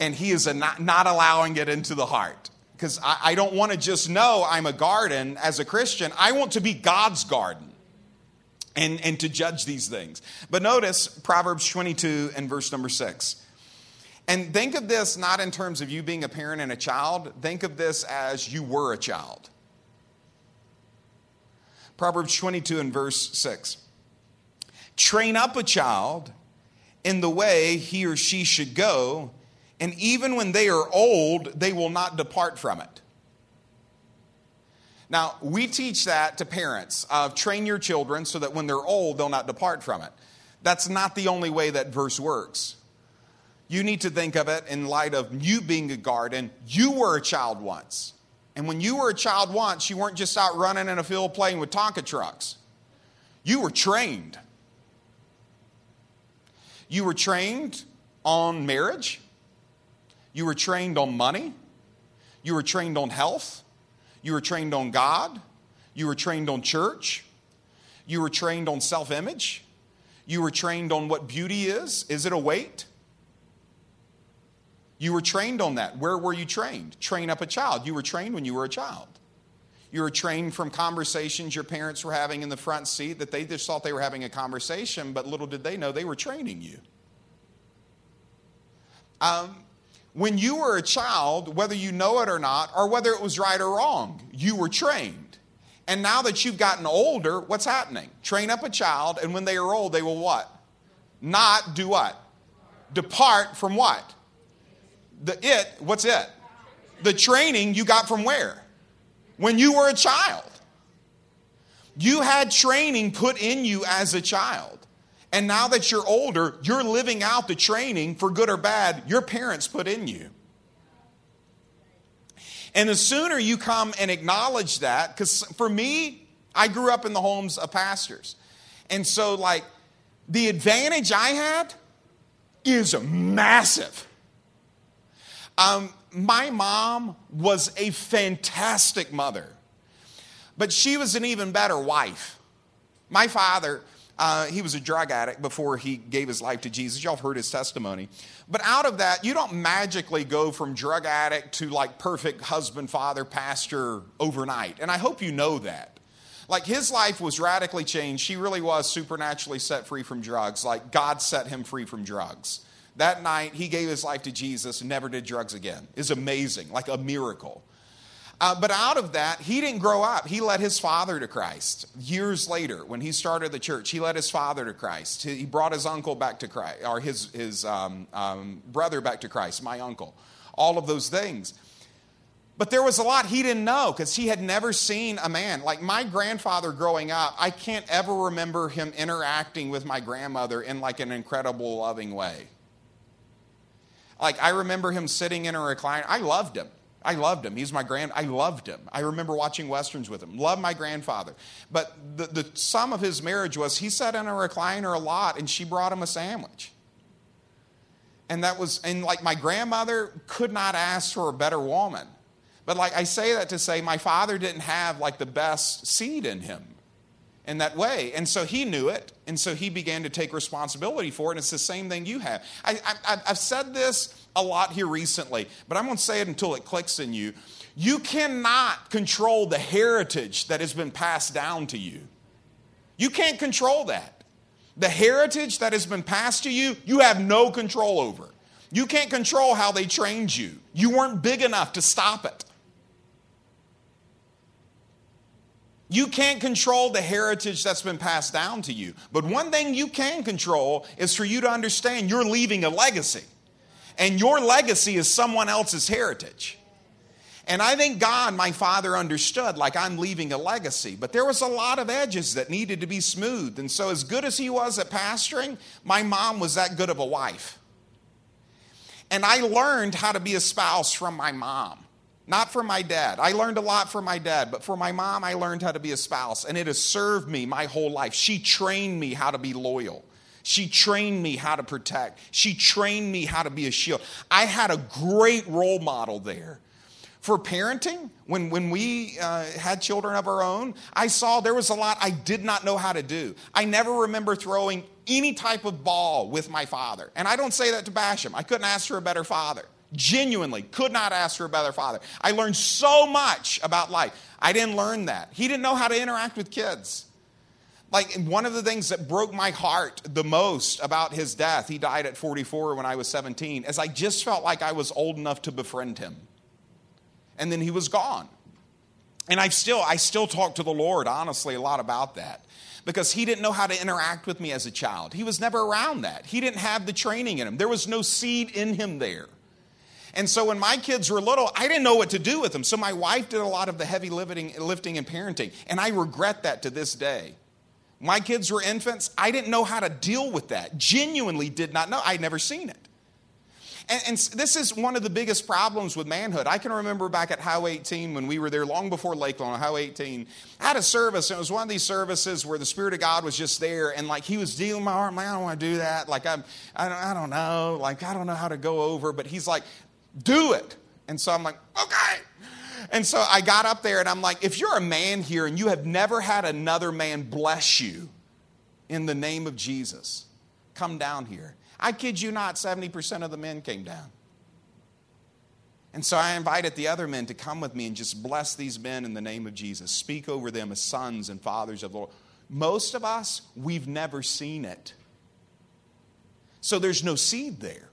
and 0.01 0.15
he 0.15 0.31
is 0.31 0.53
not, 0.53 0.81
not 0.81 1.07
allowing 1.07 1.57
it 1.57 1.69
into 1.69 1.95
the 1.95 2.07
heart. 2.07 2.51
Because 2.73 3.01
I, 3.03 3.19
I 3.25 3.35
don't 3.35 3.55
want 3.55 3.73
to 3.73 3.79
just 3.79 4.09
know 4.09 4.47
I'm 4.49 4.67
a 4.67 4.73
garden 4.73 5.39
as 5.39 5.59
a 5.59 5.65
Christian. 5.65 6.13
I 6.19 6.33
want 6.33 6.53
to 6.53 6.61
be 6.61 6.75
God's 6.75 7.25
garden 7.25 7.73
and, 8.77 9.01
and 9.01 9.19
to 9.21 9.29
judge 9.29 9.65
these 9.65 9.89
things. 9.89 10.23
But 10.51 10.63
notice 10.63 11.09
Proverbs 11.09 11.67
22 11.67 12.31
and 12.37 12.49
verse 12.49 12.71
number 12.71 12.89
6. 12.89 13.43
And 14.29 14.53
think 14.53 14.75
of 14.75 14.89
this 14.89 15.17
not 15.17 15.41
in 15.41 15.51
terms 15.51 15.81
of 15.81 15.89
you 15.89 16.03
being 16.03 16.25
a 16.25 16.29
parent 16.29 16.61
and 16.61 16.73
a 16.73 16.77
child, 16.77 17.33
think 17.41 17.63
of 17.63 17.77
this 17.77 18.05
as 18.05 18.53
you 18.53 18.63
were 18.63 18.93
a 18.93 18.99
child. 18.99 19.49
Proverbs 21.97 22.35
22 22.35 22.81
and 22.81 22.93
verse 22.93 23.37
6. 23.39 23.79
Train 24.97 25.37
up 25.37 25.57
a 25.57 25.63
child 25.63 26.33
in 27.05 27.21
the 27.21 27.31
way 27.31 27.77
he 27.77 28.05
or 28.05 28.17
she 28.17 28.45
should 28.45 28.75
go, 28.75 29.31
and 29.79 29.95
even 29.95 30.37
when 30.37 30.53
they 30.53 30.69
are 30.69 30.89
old, 30.91 31.59
they 31.59 31.73
will 31.73 31.91
not 31.91 32.17
depart 32.17 32.59
from 32.59 32.81
it. 32.81 33.01
Now, 35.09 35.37
we 35.41 35.67
teach 35.67 36.07
that 36.07 36.39
to 36.39 36.45
parents 36.45 37.07
train 37.35 37.67
your 37.67 37.79
children 37.79 38.25
so 38.25 38.39
that 38.39 38.55
when 38.55 38.67
they're 38.67 38.77
old, 38.77 39.19
they'll 39.19 39.29
not 39.29 39.47
depart 39.47 39.83
from 39.83 40.03
it. 40.03 40.11
That's 40.62 40.89
not 40.89 41.15
the 41.15 41.29
only 41.29 41.51
way 41.51 41.71
that 41.71 41.89
verse 41.89 42.19
works. 42.19 42.77
You 43.69 43.83
need 43.83 44.01
to 44.03 44.11
think 44.11 44.35
of 44.35 44.49
it 44.49 44.65
in 44.69 44.87
light 44.87 45.15
of 45.15 45.45
you 45.45 45.61
being 45.61 45.91
a 45.93 45.97
garden. 45.97 46.51
You 46.67 46.93
were 46.93 47.17
a 47.17 47.21
child 47.21 47.61
once. 47.61 48.15
And 48.57 48.67
when 48.67 48.81
you 48.81 48.97
were 48.97 49.11
a 49.11 49.15
child 49.15 49.53
once, 49.53 49.91
you 49.91 49.97
weren't 49.97 50.17
just 50.17 50.37
out 50.39 50.57
running 50.57 50.89
in 50.89 50.99
a 50.99 51.05
field 51.05 51.35
playing 51.35 51.61
with 51.61 51.71
Tonka 51.71 52.05
trucks. 52.05 52.57
You 53.45 53.61
were 53.61 53.71
trained. 53.71 54.39
You 56.89 57.05
were 57.05 57.15
trained 57.15 57.85
on 58.25 58.67
marriage. 58.67 59.21
You 60.37 60.44
were 60.44 60.55
trained 60.55 60.99
on 60.99 61.16
money. 61.16 61.55
You 62.42 62.53
were 62.53 62.62
trained 62.62 62.99
on 62.99 63.09
health. 63.09 63.62
You 64.20 64.35
were 64.35 64.42
trained 64.42 64.75
on 64.75 64.90
God. 64.90 65.40
You 65.94 66.07
were 66.07 66.14
trained 66.14 66.51
on 66.51 66.61
church. 66.61 67.25
You 68.07 68.20
were 68.20 68.29
trained 68.29 68.68
on 68.68 68.83
self 68.83 69.11
image. 69.11 69.64
You 70.27 70.42
were 70.42 70.51
trained 70.51 70.92
on 70.92 71.09
what 71.09 71.27
beauty 71.27 71.68
is. 71.68 72.05
Is 72.11 72.27
it 72.27 72.35
a 72.35 72.38
weight? 72.38 72.85
You 74.99 75.14
were 75.14 75.22
trained 75.22 75.62
on 75.62 75.77
that. 75.77 75.96
Where 75.96 76.18
were 76.18 76.35
you 76.35 76.44
trained? 76.44 77.01
Train 77.01 77.31
up 77.31 77.40
a 77.40 77.46
child. 77.46 77.87
You 77.87 77.94
were 77.94 78.03
trained 78.03 78.35
when 78.35 78.44
you 78.44 78.53
were 78.53 78.64
a 78.66 78.68
child. 78.68 79.09
You 79.90 80.03
were 80.03 80.11
trained 80.11 80.55
from 80.55 80.68
conversations 80.68 81.55
your 81.55 81.64
parents 81.64 82.05
were 82.05 82.12
having 82.12 82.42
in 82.42 82.51
the 82.51 82.59
front 82.59 82.88
seat 82.88 83.20
that 83.20 83.31
they 83.31 83.46
just 83.46 83.66
thought 83.66 83.83
they 83.83 83.94
were 83.94 84.03
having 84.03 84.25
a 84.25 84.29
conversation, 84.29 85.14
but 85.14 85.27
little 85.27 85.46
did 85.46 85.64
they 85.64 85.79
know 85.79 85.92
they 85.92 86.05
were 86.05 86.14
training 86.14 86.61
you. 86.61 86.79
Um, 89.22 89.57
when 90.17 90.39
you 90.39 90.57
were 90.57 90.79
a 90.79 90.83
child, 90.83 91.55
whether 91.55 91.75
you 91.75 91.93
know 91.93 92.23
it 92.23 92.31
or 92.31 92.39
not, 92.39 92.71
or 92.75 92.89
whether 92.89 93.11
it 93.11 93.21
was 93.21 93.39
right 93.39 93.61
or 93.61 93.77
wrong, 93.77 94.23
you 94.33 94.57
were 94.57 94.71
trained. 94.71 95.37
And 95.87 96.03
now 96.03 96.23
that 96.23 96.43
you've 96.43 96.57
gotten 96.57 96.87
older, 96.87 97.39
what's 97.39 97.67
happening? 97.67 98.09
Train 98.23 98.49
up 98.49 98.63
a 98.63 98.71
child, 98.71 99.19
and 99.23 99.35
when 99.35 99.45
they 99.45 99.59
are 99.59 99.75
old, 99.75 99.93
they 99.93 100.01
will 100.01 100.19
what? 100.19 100.51
Not 101.21 101.75
do 101.75 101.89
what? 101.89 102.19
Depart 102.95 103.59
from 103.59 103.77
what? 103.77 104.15
The 105.23 105.39
it, 105.43 105.71
what's 105.81 106.07
it? 106.07 106.31
The 107.03 107.13
training 107.13 107.75
you 107.75 107.85
got 107.85 108.09
from 108.09 108.25
where? 108.25 108.63
When 109.37 109.59
you 109.59 109.75
were 109.75 109.91
a 109.91 109.95
child. 109.95 110.51
You 111.99 112.23
had 112.23 112.51
training 112.51 113.13
put 113.13 113.39
in 113.39 113.67
you 113.67 113.85
as 113.87 114.15
a 114.15 114.23
child. 114.23 114.86
And 115.33 115.47
now 115.47 115.69
that 115.69 115.91
you're 115.91 116.07
older, 116.07 116.57
you're 116.62 116.85
living 116.85 117.23
out 117.23 117.49
the 117.49 117.55
training, 117.55 118.15
for 118.15 118.31
good 118.31 118.49
or 118.49 118.57
bad, 118.57 119.03
your 119.07 119.21
parents 119.21 119.69
put 119.69 119.89
in 119.89 120.09
you. 120.09 120.31
And 122.75 122.89
the 122.89 122.95
sooner 122.95 123.39
you 123.39 123.57
come 123.57 123.95
and 123.99 124.11
acknowledge 124.11 124.81
that, 124.81 125.17
because 125.17 125.43
for 125.57 125.69
me, 125.69 126.27
I 126.55 126.69
grew 126.69 126.91
up 126.91 127.05
in 127.05 127.12
the 127.12 127.21
homes 127.21 127.59
of 127.59 127.73
pastors. 127.73 128.37
And 128.89 129.07
so, 129.07 129.35
like, 129.35 129.65
the 130.29 130.49
advantage 130.49 131.12
I 131.12 131.31
had 131.31 131.75
is 132.65 132.99
massive. 133.01 134.07
Um, 135.59 135.91
my 136.11 136.51
mom 136.51 137.17
was 137.31 137.73
a 137.77 137.91
fantastic 137.91 139.12
mother, 139.12 139.49
but 140.59 140.73
she 140.73 140.97
was 140.97 141.15
an 141.15 141.25
even 141.25 141.53
better 141.53 141.79
wife. 141.79 142.39
My 143.09 143.29
father, 143.29 143.83
uh, 144.19 144.47
he 144.47 144.63
was 144.63 144.75
a 144.75 144.81
drug 144.81 145.11
addict 145.11 145.43
before 145.43 145.77
he 145.77 145.97
gave 145.97 146.27
his 146.29 146.41
life 146.41 146.63
to 146.63 146.71
Jesus. 146.71 147.05
Y'all 147.05 147.17
have 147.17 147.23
heard 147.23 147.37
his 147.37 147.51
testimony. 147.51 148.09
But 148.49 148.63
out 148.65 148.87
of 148.87 148.99
that, 148.99 149.25
you 149.25 149.35
don't 149.35 149.55
magically 149.55 150.25
go 150.25 150.53
from 150.53 150.75
drug 150.75 151.05
addict 151.05 151.53
to 151.59 151.69
like 151.69 151.99
perfect 151.99 152.41
husband, 152.41 152.89
father, 152.89 153.25
pastor 153.25 154.03
overnight. 154.19 154.79
And 154.81 154.91
I 154.91 154.97
hope 154.97 155.21
you 155.21 155.33
know 155.33 155.59
that. 155.59 156.01
Like 156.49 156.65
his 156.65 156.91
life 156.91 157.21
was 157.21 157.41
radically 157.41 157.85
changed. 157.85 158.27
He 158.27 158.37
really 158.37 158.61
was 158.61 158.89
supernaturally 158.89 159.59
set 159.59 159.87
free 159.87 160.03
from 160.03 160.21
drugs. 160.21 160.65
Like 160.65 160.93
God 160.93 161.21
set 161.21 161.49
him 161.49 161.65
free 161.65 161.85
from 161.85 162.05
drugs. 162.05 162.65
That 162.97 163.23
night, 163.23 163.53
he 163.53 163.69
gave 163.69 163.89
his 163.89 164.03
life 164.05 164.23
to 164.23 164.33
Jesus 164.33 164.81
and 164.81 164.89
never 164.89 165.11
did 165.11 165.25
drugs 165.25 165.53
again. 165.53 165.87
It's 165.97 166.09
amazing, 166.11 166.71
like 166.71 166.89
a 166.89 166.97
miracle. 166.97 167.63
Uh, 168.38 168.59
but 168.61 168.70
out 168.70 168.99
of 168.99 169.12
that, 169.12 169.40
he 169.40 169.62
didn't 169.62 169.79
grow 169.79 170.03
up. 170.03 170.27
He 170.27 170.42
led 170.42 170.61
his 170.61 170.79
father 170.79 171.18
to 171.18 171.27
Christ. 171.27 171.87
Years 171.99 172.49
later, 172.49 172.85
when 172.85 173.01
he 173.01 173.11
started 173.12 173.51
the 173.51 173.59
church, 173.59 173.90
he 173.90 173.99
led 173.99 174.14
his 174.14 174.29
father 174.29 174.66
to 174.66 174.75
Christ. 174.75 175.22
He 175.22 175.46
brought 175.46 175.72
his 175.72 175.87
uncle 175.87 176.14
back 176.14 176.40
to 176.40 176.49
Christ, 176.49 176.85
or 176.87 177.01
his, 177.01 177.31
his 177.33 177.64
um, 177.64 178.07
um, 178.12 178.62
brother 178.70 179.01
back 179.01 179.22
to 179.22 179.29
Christ, 179.31 179.62
my 179.62 179.81
uncle. 179.81 180.14
All 180.53 180.77
of 180.77 180.87
those 180.87 181.09
things. 181.09 181.55
But 182.59 182.70
there 182.70 182.83
was 182.83 182.99
a 182.99 183.03
lot 183.03 183.27
he 183.27 183.42
didn't 183.42 183.64
know 183.64 183.92
because 183.92 184.16
he 184.16 184.29
had 184.29 184.42
never 184.42 184.72
seen 184.72 185.18
a 185.22 185.29
man. 185.29 185.62
Like 185.62 185.81
my 185.81 186.05
grandfather 186.05 186.72
growing 186.72 187.11
up, 187.11 187.35
I 187.38 187.51
can't 187.51 187.87
ever 187.90 188.14
remember 188.14 188.68
him 188.68 188.92
interacting 188.96 189.70
with 189.70 189.85
my 189.85 190.01
grandmother 190.01 190.62
in 190.62 190.81
like 190.81 191.01
an 191.01 191.12
incredible, 191.12 191.79
loving 191.79 192.14
way. 192.14 192.49
Like 194.20 194.42
I 194.42 194.51
remember 194.51 194.90
him 194.92 195.09
sitting 195.09 195.44
in 195.44 195.55
a 195.55 195.59
recliner. 195.59 196.05
I 196.09 196.18
loved 196.18 196.57
him. 196.57 196.68
I 197.07 197.14
loved 197.14 197.47
him. 197.47 197.57
He's 197.57 197.73
my 197.73 197.83
grand. 197.83 198.12
I 198.14 198.23
loved 198.23 198.66
him. 198.66 198.81
I 198.92 199.01
remember 199.01 199.35
watching 199.35 199.69
westerns 199.69 200.11
with 200.11 200.23
him. 200.23 200.37
Loved 200.37 200.61
my 200.61 200.75
grandfather. 200.75 201.35
But 201.71 201.97
the, 202.16 202.27
the 202.27 202.51
sum 202.55 202.92
of 202.92 203.01
his 203.01 203.23
marriage 203.23 203.57
was 203.57 203.79
he 203.79 203.88
sat 203.88 204.14
in 204.14 204.27
a 204.27 204.33
recliner 204.33 204.95
a 204.95 204.99
lot, 204.99 205.38
and 205.38 205.49
she 205.49 205.64
brought 205.64 205.92
him 205.92 206.03
a 206.03 206.07
sandwich. 206.07 206.73
And 208.29 208.45
that 208.45 208.59
was, 208.59 208.81
and 208.83 209.05
like 209.05 209.23
my 209.23 209.35
grandmother 209.35 210.21
could 210.27 210.53
not 210.53 210.75
ask 210.75 211.14
for 211.14 211.29
a 211.29 211.33
better 211.33 211.61
woman. 211.61 212.09
But 212.66 212.77
like 212.77 212.97
I 212.97 213.05
say 213.05 213.35
that 213.35 213.49
to 213.51 213.59
say, 213.59 213.81
my 213.81 213.99
father 213.99 214.37
didn't 214.37 214.62
have 214.62 214.99
like 214.99 215.19
the 215.19 215.27
best 215.27 215.87
seed 215.87 216.27
in 216.27 216.40
him 216.40 216.76
in 217.47 217.59
that 217.59 217.77
way. 217.77 218.13
And 218.13 218.29
so 218.29 218.45
he 218.45 218.65
knew 218.65 218.89
it. 218.89 219.13
And 219.27 219.39
so 219.39 219.55
he 219.55 219.71
began 219.71 220.03
to 220.03 220.09
take 220.09 220.33
responsibility 220.33 221.11
for 221.11 221.31
it. 221.31 221.33
And 221.33 221.39
it's 221.39 221.51
the 221.51 221.59
same 221.59 221.89
thing 221.89 222.07
you 222.07 222.19
have. 222.19 222.45
I, 222.65 222.79
have 223.25 223.39
said 223.39 223.75
this 223.75 224.15
a 224.35 224.43
lot 224.43 224.73
here 224.73 224.87
recently, 224.87 225.49
but 225.69 225.77
I'm 225.79 225.85
going 225.85 225.97
to 225.97 226.03
say 226.03 226.21
it 226.21 226.29
until 226.29 226.55
it 226.55 226.65
clicks 226.65 226.99
in 226.99 227.13
you. 227.13 227.33
You 227.77 227.99
cannot 227.99 228.91
control 228.91 229.47
the 229.47 229.59
heritage 229.59 230.49
that 230.49 230.61
has 230.61 230.73
been 230.73 230.91
passed 230.91 231.35
down 231.35 231.67
to 231.69 231.79
you. 231.79 232.01
You 232.97 233.11
can't 233.11 233.39
control 233.39 233.85
that. 233.87 234.25
The 234.79 234.89
heritage 234.89 235.59
that 235.61 235.73
has 235.73 235.87
been 235.87 236.03
passed 236.03 236.45
to 236.45 236.53
you, 236.53 236.77
you 236.85 237.01
have 237.01 237.21
no 237.21 237.51
control 237.51 238.01
over. 238.01 238.29
You 238.73 238.87
can't 238.87 239.11
control 239.11 239.55
how 239.55 239.73
they 239.73 239.85
trained 239.85 240.37
you. 240.37 240.53
You 240.73 240.91
weren't 240.91 241.23
big 241.23 241.43
enough 241.43 241.75
to 241.75 241.83
stop 241.83 242.25
it. 242.25 242.45
You 245.88 246.09
can't 246.09 246.40
control 246.40 246.90
the 246.90 247.01
heritage 247.01 247.62
that's 247.62 247.83
been 247.83 247.99
passed 247.99 248.33
down 248.33 248.62
to 248.62 248.72
you. 248.72 248.94
But 249.12 249.25
one 249.25 249.51
thing 249.51 249.72
you 249.72 249.87
can 249.87 250.25
control 250.25 250.85
is 250.99 251.14
for 251.14 251.25
you 251.25 251.40
to 251.42 251.51
understand 251.51 252.11
you're 252.11 252.25
leaving 252.25 252.64
a 252.64 252.70
legacy. 252.70 253.22
And 253.96 254.18
your 254.18 254.40
legacy 254.40 254.96
is 254.96 255.12
someone 255.12 255.49
else's 255.49 255.88
heritage. 255.88 256.59
And 257.46 257.62
I 257.62 257.77
think 257.77 258.01
God, 258.01 258.35
my 258.35 258.51
father, 258.51 258.96
understood 258.96 259.57
like 259.57 259.77
I'm 259.77 259.99
leaving 259.99 260.33
a 260.33 260.38
legacy. 260.38 260.96
But 260.99 261.12
there 261.12 261.25
was 261.25 261.40
a 261.40 261.46
lot 261.46 261.79
of 261.79 261.88
edges 261.88 262.35
that 262.35 262.51
needed 262.51 262.81
to 262.81 262.88
be 262.88 263.01
smoothed. 263.01 263.61
And 263.61 263.70
so, 263.70 263.90
as 263.90 264.03
good 264.03 264.25
as 264.25 264.37
he 264.37 264.51
was 264.51 264.81
at 264.81 264.90
pastoring, 264.90 265.57
my 265.85 266.03
mom 266.03 266.40
was 266.40 266.57
that 266.57 266.77
good 266.77 266.90
of 266.90 266.99
a 266.99 267.05
wife. 267.05 267.59
And 269.12 269.25
I 269.25 269.42
learned 269.42 269.94
how 269.94 270.11
to 270.11 270.18
be 270.18 270.35
a 270.35 270.40
spouse 270.40 270.92
from 270.92 271.16
my 271.16 271.31
mom. 271.31 271.86
Not 272.27 272.53
from 272.53 272.67
my 272.67 272.83
dad. 272.83 273.21
I 273.21 273.33
learned 273.33 273.57
a 273.57 273.61
lot 273.61 273.91
from 273.91 274.05
my 274.05 274.19
dad, 274.19 274.51
but 274.51 274.65
for 274.65 274.77
my 274.77 274.91
mom, 274.91 275.23
I 275.23 275.35
learned 275.35 275.62
how 275.62 275.73
to 275.73 275.79
be 275.79 275.93
a 275.93 275.97
spouse, 275.97 276.45
and 276.45 276.59
it 276.59 276.67
has 276.67 276.81
served 276.81 277.29
me 277.29 277.47
my 277.47 277.67
whole 277.67 277.91
life. 277.91 278.15
She 278.15 278.39
trained 278.41 278.99
me 278.99 279.15
how 279.15 279.31
to 279.31 279.39
be 279.39 279.53
loyal. 279.53 280.05
She 280.43 280.69
trained 280.69 281.23
me 281.23 281.37
how 281.37 281.57
to 281.57 281.62
protect. 281.62 282.21
She 282.31 282.55
trained 282.55 283.11
me 283.11 283.25
how 283.25 283.43
to 283.43 283.51
be 283.51 283.67
a 283.67 283.71
shield. 283.71 284.01
I 284.31 284.45
had 284.45 284.71
a 284.71 284.77
great 284.77 285.47
role 285.47 285.79
model 285.79 286.19
there. 286.19 286.61
For 287.21 287.39
parenting, 287.39 288.11
when, 288.27 288.51
when 288.51 288.71
we 288.71 289.19
uh, 289.21 289.45
had 289.45 289.83
children 289.83 290.15
of 290.15 290.29
our 290.29 290.45
own, 290.45 290.75
I 290.95 291.09
saw 291.09 291.41
there 291.41 291.55
was 291.55 291.71
a 291.71 291.75
lot 291.75 291.99
I 292.01 292.11
did 292.11 292.45
not 292.45 292.65
know 292.65 292.77
how 292.77 292.93
to 292.93 293.03
do. 293.03 293.35
I 293.53 293.65
never 293.65 293.93
remember 293.93 294.37
throwing 294.37 294.85
any 295.09 295.33
type 295.33 295.65
of 295.65 295.83
ball 295.83 296.31
with 296.31 296.49
my 296.49 296.67
father. 296.67 297.11
And 297.17 297.27
I 297.27 297.35
don't 297.35 297.53
say 297.53 297.73
that 297.73 297.85
to 297.87 297.91
bash 297.91 298.25
him. 298.25 298.35
I 298.35 298.45
couldn't 298.45 298.67
ask 298.67 298.87
for 298.87 298.97
a 298.97 299.03
better 299.03 299.25
father. 299.25 299.65
Genuinely, 299.97 300.63
could 300.63 300.93
not 300.93 301.13
ask 301.13 301.39
for 301.39 301.47
a 301.47 301.49
better 301.49 301.73
father. 301.73 302.01
I 302.21 302.31
learned 302.31 302.57
so 302.57 303.07
much 303.07 303.59
about 303.63 303.91
life. 303.91 304.13
I 304.39 304.53
didn't 304.53 304.77
learn 304.77 305.07
that. 305.07 305.31
He 305.33 305.49
didn't 305.49 305.63
know 305.63 305.75
how 305.75 305.89
to 305.89 306.01
interact 306.01 306.37
with 306.37 306.51
kids. 306.51 307.07
Like 307.91 308.13
one 308.15 308.47
of 308.47 308.53
the 308.53 308.63
things 308.63 308.91
that 308.91 309.09
broke 309.09 309.33
my 309.33 309.51
heart 309.51 310.03
the 310.05 310.25
most 310.25 310.81
about 310.81 311.13
his 311.13 311.35
death, 311.35 311.69
he 311.69 311.79
died 311.79 312.05
at 312.07 312.17
44 312.17 312.75
when 312.75 312.85
I 312.85 312.97
was 312.97 313.09
17, 313.09 313.65
is 313.65 313.79
I 313.79 313.87
just 313.87 314.25
felt 314.25 314.45
like 314.45 314.63
I 314.63 314.73
was 314.73 314.93
old 314.93 315.17
enough 315.17 315.43
to 315.43 315.53
befriend 315.53 315.99
him. 315.99 316.17
And 317.39 317.51
then 317.51 317.61
he 317.61 317.71
was 317.71 317.89
gone. 317.89 318.29
And 319.29 319.41
I 319.41 319.49
still 319.49 319.83
I 319.83 319.97
still 319.97 320.27
talk 320.27 320.57
to 320.57 320.63
the 320.63 320.73
Lord 320.73 321.09
honestly 321.09 321.55
a 321.55 321.61
lot 321.61 321.81
about 321.81 322.15
that 322.15 322.45
because 322.85 323.13
he 323.13 323.25
didn't 323.25 323.43
know 323.43 323.53
how 323.53 323.67
to 323.67 323.81
interact 323.81 324.27
with 324.27 324.41
me 324.41 324.53
as 324.53 324.67
a 324.67 324.71
child. 324.71 325.13
He 325.13 325.25
was 325.25 325.41
never 325.41 325.61
around 325.61 326.03
that. 326.03 326.27
He 326.27 326.41
didn't 326.41 326.59
have 326.59 326.87
the 326.87 326.93
training 326.93 327.39
in 327.39 327.49
him. 327.49 327.57
There 327.57 327.69
was 327.69 327.89
no 327.89 328.03
seed 328.03 328.51
in 328.51 328.75
him 328.75 328.99
there. 328.99 329.27
And 330.17 330.29
so 330.29 330.47
when 330.47 330.59
my 330.59 330.79
kids 330.79 331.11
were 331.11 331.21
little, 331.21 331.51
I 331.55 331.69
didn't 331.69 331.83
know 331.83 331.97
what 331.97 332.11
to 332.11 332.19
do 332.19 332.41
with 332.41 332.53
them. 332.53 332.65
So 332.65 332.77
my 332.77 332.93
wife 332.93 333.29
did 333.29 333.41
a 333.41 333.47
lot 333.47 333.69
of 333.69 333.79
the 333.79 333.85
heavy 333.85 334.11
lifting, 334.11 334.51
and 334.57 335.07
parenting. 335.07 335.53
And 335.69 335.79
I 335.79 335.89
regret 335.89 336.43
that 336.45 336.63
to 336.63 336.71
this 336.71 336.95
day. 336.95 337.35
My 338.01 338.21
kids 338.21 338.51
were 338.51 338.63
infants. 338.63 339.11
I 339.17 339.31
didn't 339.31 339.51
know 339.51 339.65
how 339.65 339.81
to 339.81 339.89
deal 339.89 340.31
with 340.31 340.49
that. 340.49 340.77
Genuinely 340.79 341.51
did 341.51 341.73
not 341.73 341.89
know. 341.89 342.01
I'd 342.05 342.21
never 342.21 342.39
seen 342.39 342.69
it. 342.69 342.79
And, 343.89 344.03
and, 344.09 344.17
this 344.17 344.57
is 344.57 344.75
one 344.75 344.97
of 344.97 345.05
the 345.05 345.11
biggest 345.11 345.47
problems 345.47 345.97
with 345.97 346.09
manhood. 346.09 346.49
I 346.49 346.59
can 346.59 346.73
remember 346.73 347.09
back 347.09 347.31
at 347.31 347.39
How 347.39 347.69
18 347.69 348.15
when 348.15 348.27
we 348.27 348.41
were 348.41 348.51
there 348.51 348.67
long 348.67 348.91
before 348.91 349.15
Lakeland 349.15 349.53
on 349.53 349.61
How 349.61 349.77
18. 349.77 350.27
I 350.59 350.67
had 350.67 350.77
a 350.77 350.83
service, 350.83 351.31
and 351.31 351.37
it 351.37 351.39
was 351.39 351.53
one 351.53 351.63
of 351.63 351.69
these 351.69 351.85
services 351.85 352.45
where 352.45 352.59
the 352.59 352.67
Spirit 352.67 352.95
of 352.95 353.01
God 353.01 353.23
was 353.23 353.37
just 353.37 353.61
there, 353.61 353.97
and 353.97 354.09
like 354.09 354.25
He 354.25 354.39
was 354.39 354.57
dealing 354.57 354.83
my 354.83 354.91
heart. 354.91 355.15
Man, 355.15 355.29
I 355.29 355.35
don't 355.35 355.43
want 355.43 355.61
to 355.61 355.67
do 355.67 355.77
that. 355.77 356.09
Like 356.09 356.27
I'm, 356.27 356.43
I 356.75 356.89
don't, 356.89 356.99
I 356.99 357.15
don't 357.15 357.31
know. 357.31 357.79
Like 357.81 358.03
I 358.03 358.13
don't 358.13 358.27
know 358.27 358.35
how 358.35 358.49
to 358.49 358.57
go 358.57 358.83
over. 358.83 359.13
But 359.13 359.29
He's 359.29 359.47
like, 359.47 359.63
do 360.23 360.53
it. 360.53 360.77
And 361.09 361.21
so 361.21 361.33
I'm 361.33 361.43
like, 361.43 361.57
okay. 361.81 362.23
And 362.91 363.07
so 363.07 363.25
I 363.29 363.41
got 363.41 363.67
up 363.67 363.83
there 363.83 364.01
and 364.01 364.09
I'm 364.09 364.23
like, 364.23 364.45
if 364.45 364.59
you're 364.59 364.77
a 364.77 364.81
man 364.81 365.23
here 365.23 365.47
and 365.47 365.59
you 365.59 365.69
have 365.69 365.87
never 365.87 366.21
had 366.21 366.45
another 366.45 366.93
man 366.93 367.23
bless 367.23 367.81
you 367.81 368.09
in 368.89 369.07
the 369.07 369.15
name 369.15 369.47
of 369.47 369.57
Jesus, 369.57 370.27
come 370.75 370.99
down 370.99 371.27
here. 371.27 371.55
I 371.79 371.93
kid 371.93 372.21
you 372.21 372.31
not, 372.33 372.55
70% 372.57 373.23
of 373.23 373.31
the 373.31 373.37
men 373.37 373.61
came 373.61 373.83
down. 373.83 374.11
And 375.93 376.05
so 376.05 376.17
I 376.17 376.37
invited 376.37 376.75
the 376.75 376.89
other 376.89 377.09
men 377.09 377.27
to 377.27 377.35
come 377.35 377.61
with 377.61 377.75
me 377.75 377.87
and 377.87 377.97
just 377.97 378.23
bless 378.23 378.55
these 378.55 378.79
men 378.79 379.05
in 379.05 379.15
the 379.15 379.21
name 379.21 379.47
of 379.47 379.55
Jesus. 379.55 379.91
Speak 379.91 380.29
over 380.29 380.51
them 380.51 380.71
as 380.71 380.81
sons 380.81 381.31
and 381.31 381.41
fathers 381.41 381.83
of 381.83 381.93
the 381.93 381.99
Lord. 381.99 382.11
Most 382.51 382.95
of 382.95 383.05
us, 383.05 383.43
we've 383.57 383.89
never 383.89 384.23
seen 384.23 384.65
it. 384.65 384.93
So 386.61 386.79
there's 386.79 387.03
no 387.03 387.15
seed 387.15 387.61
there. 387.61 387.86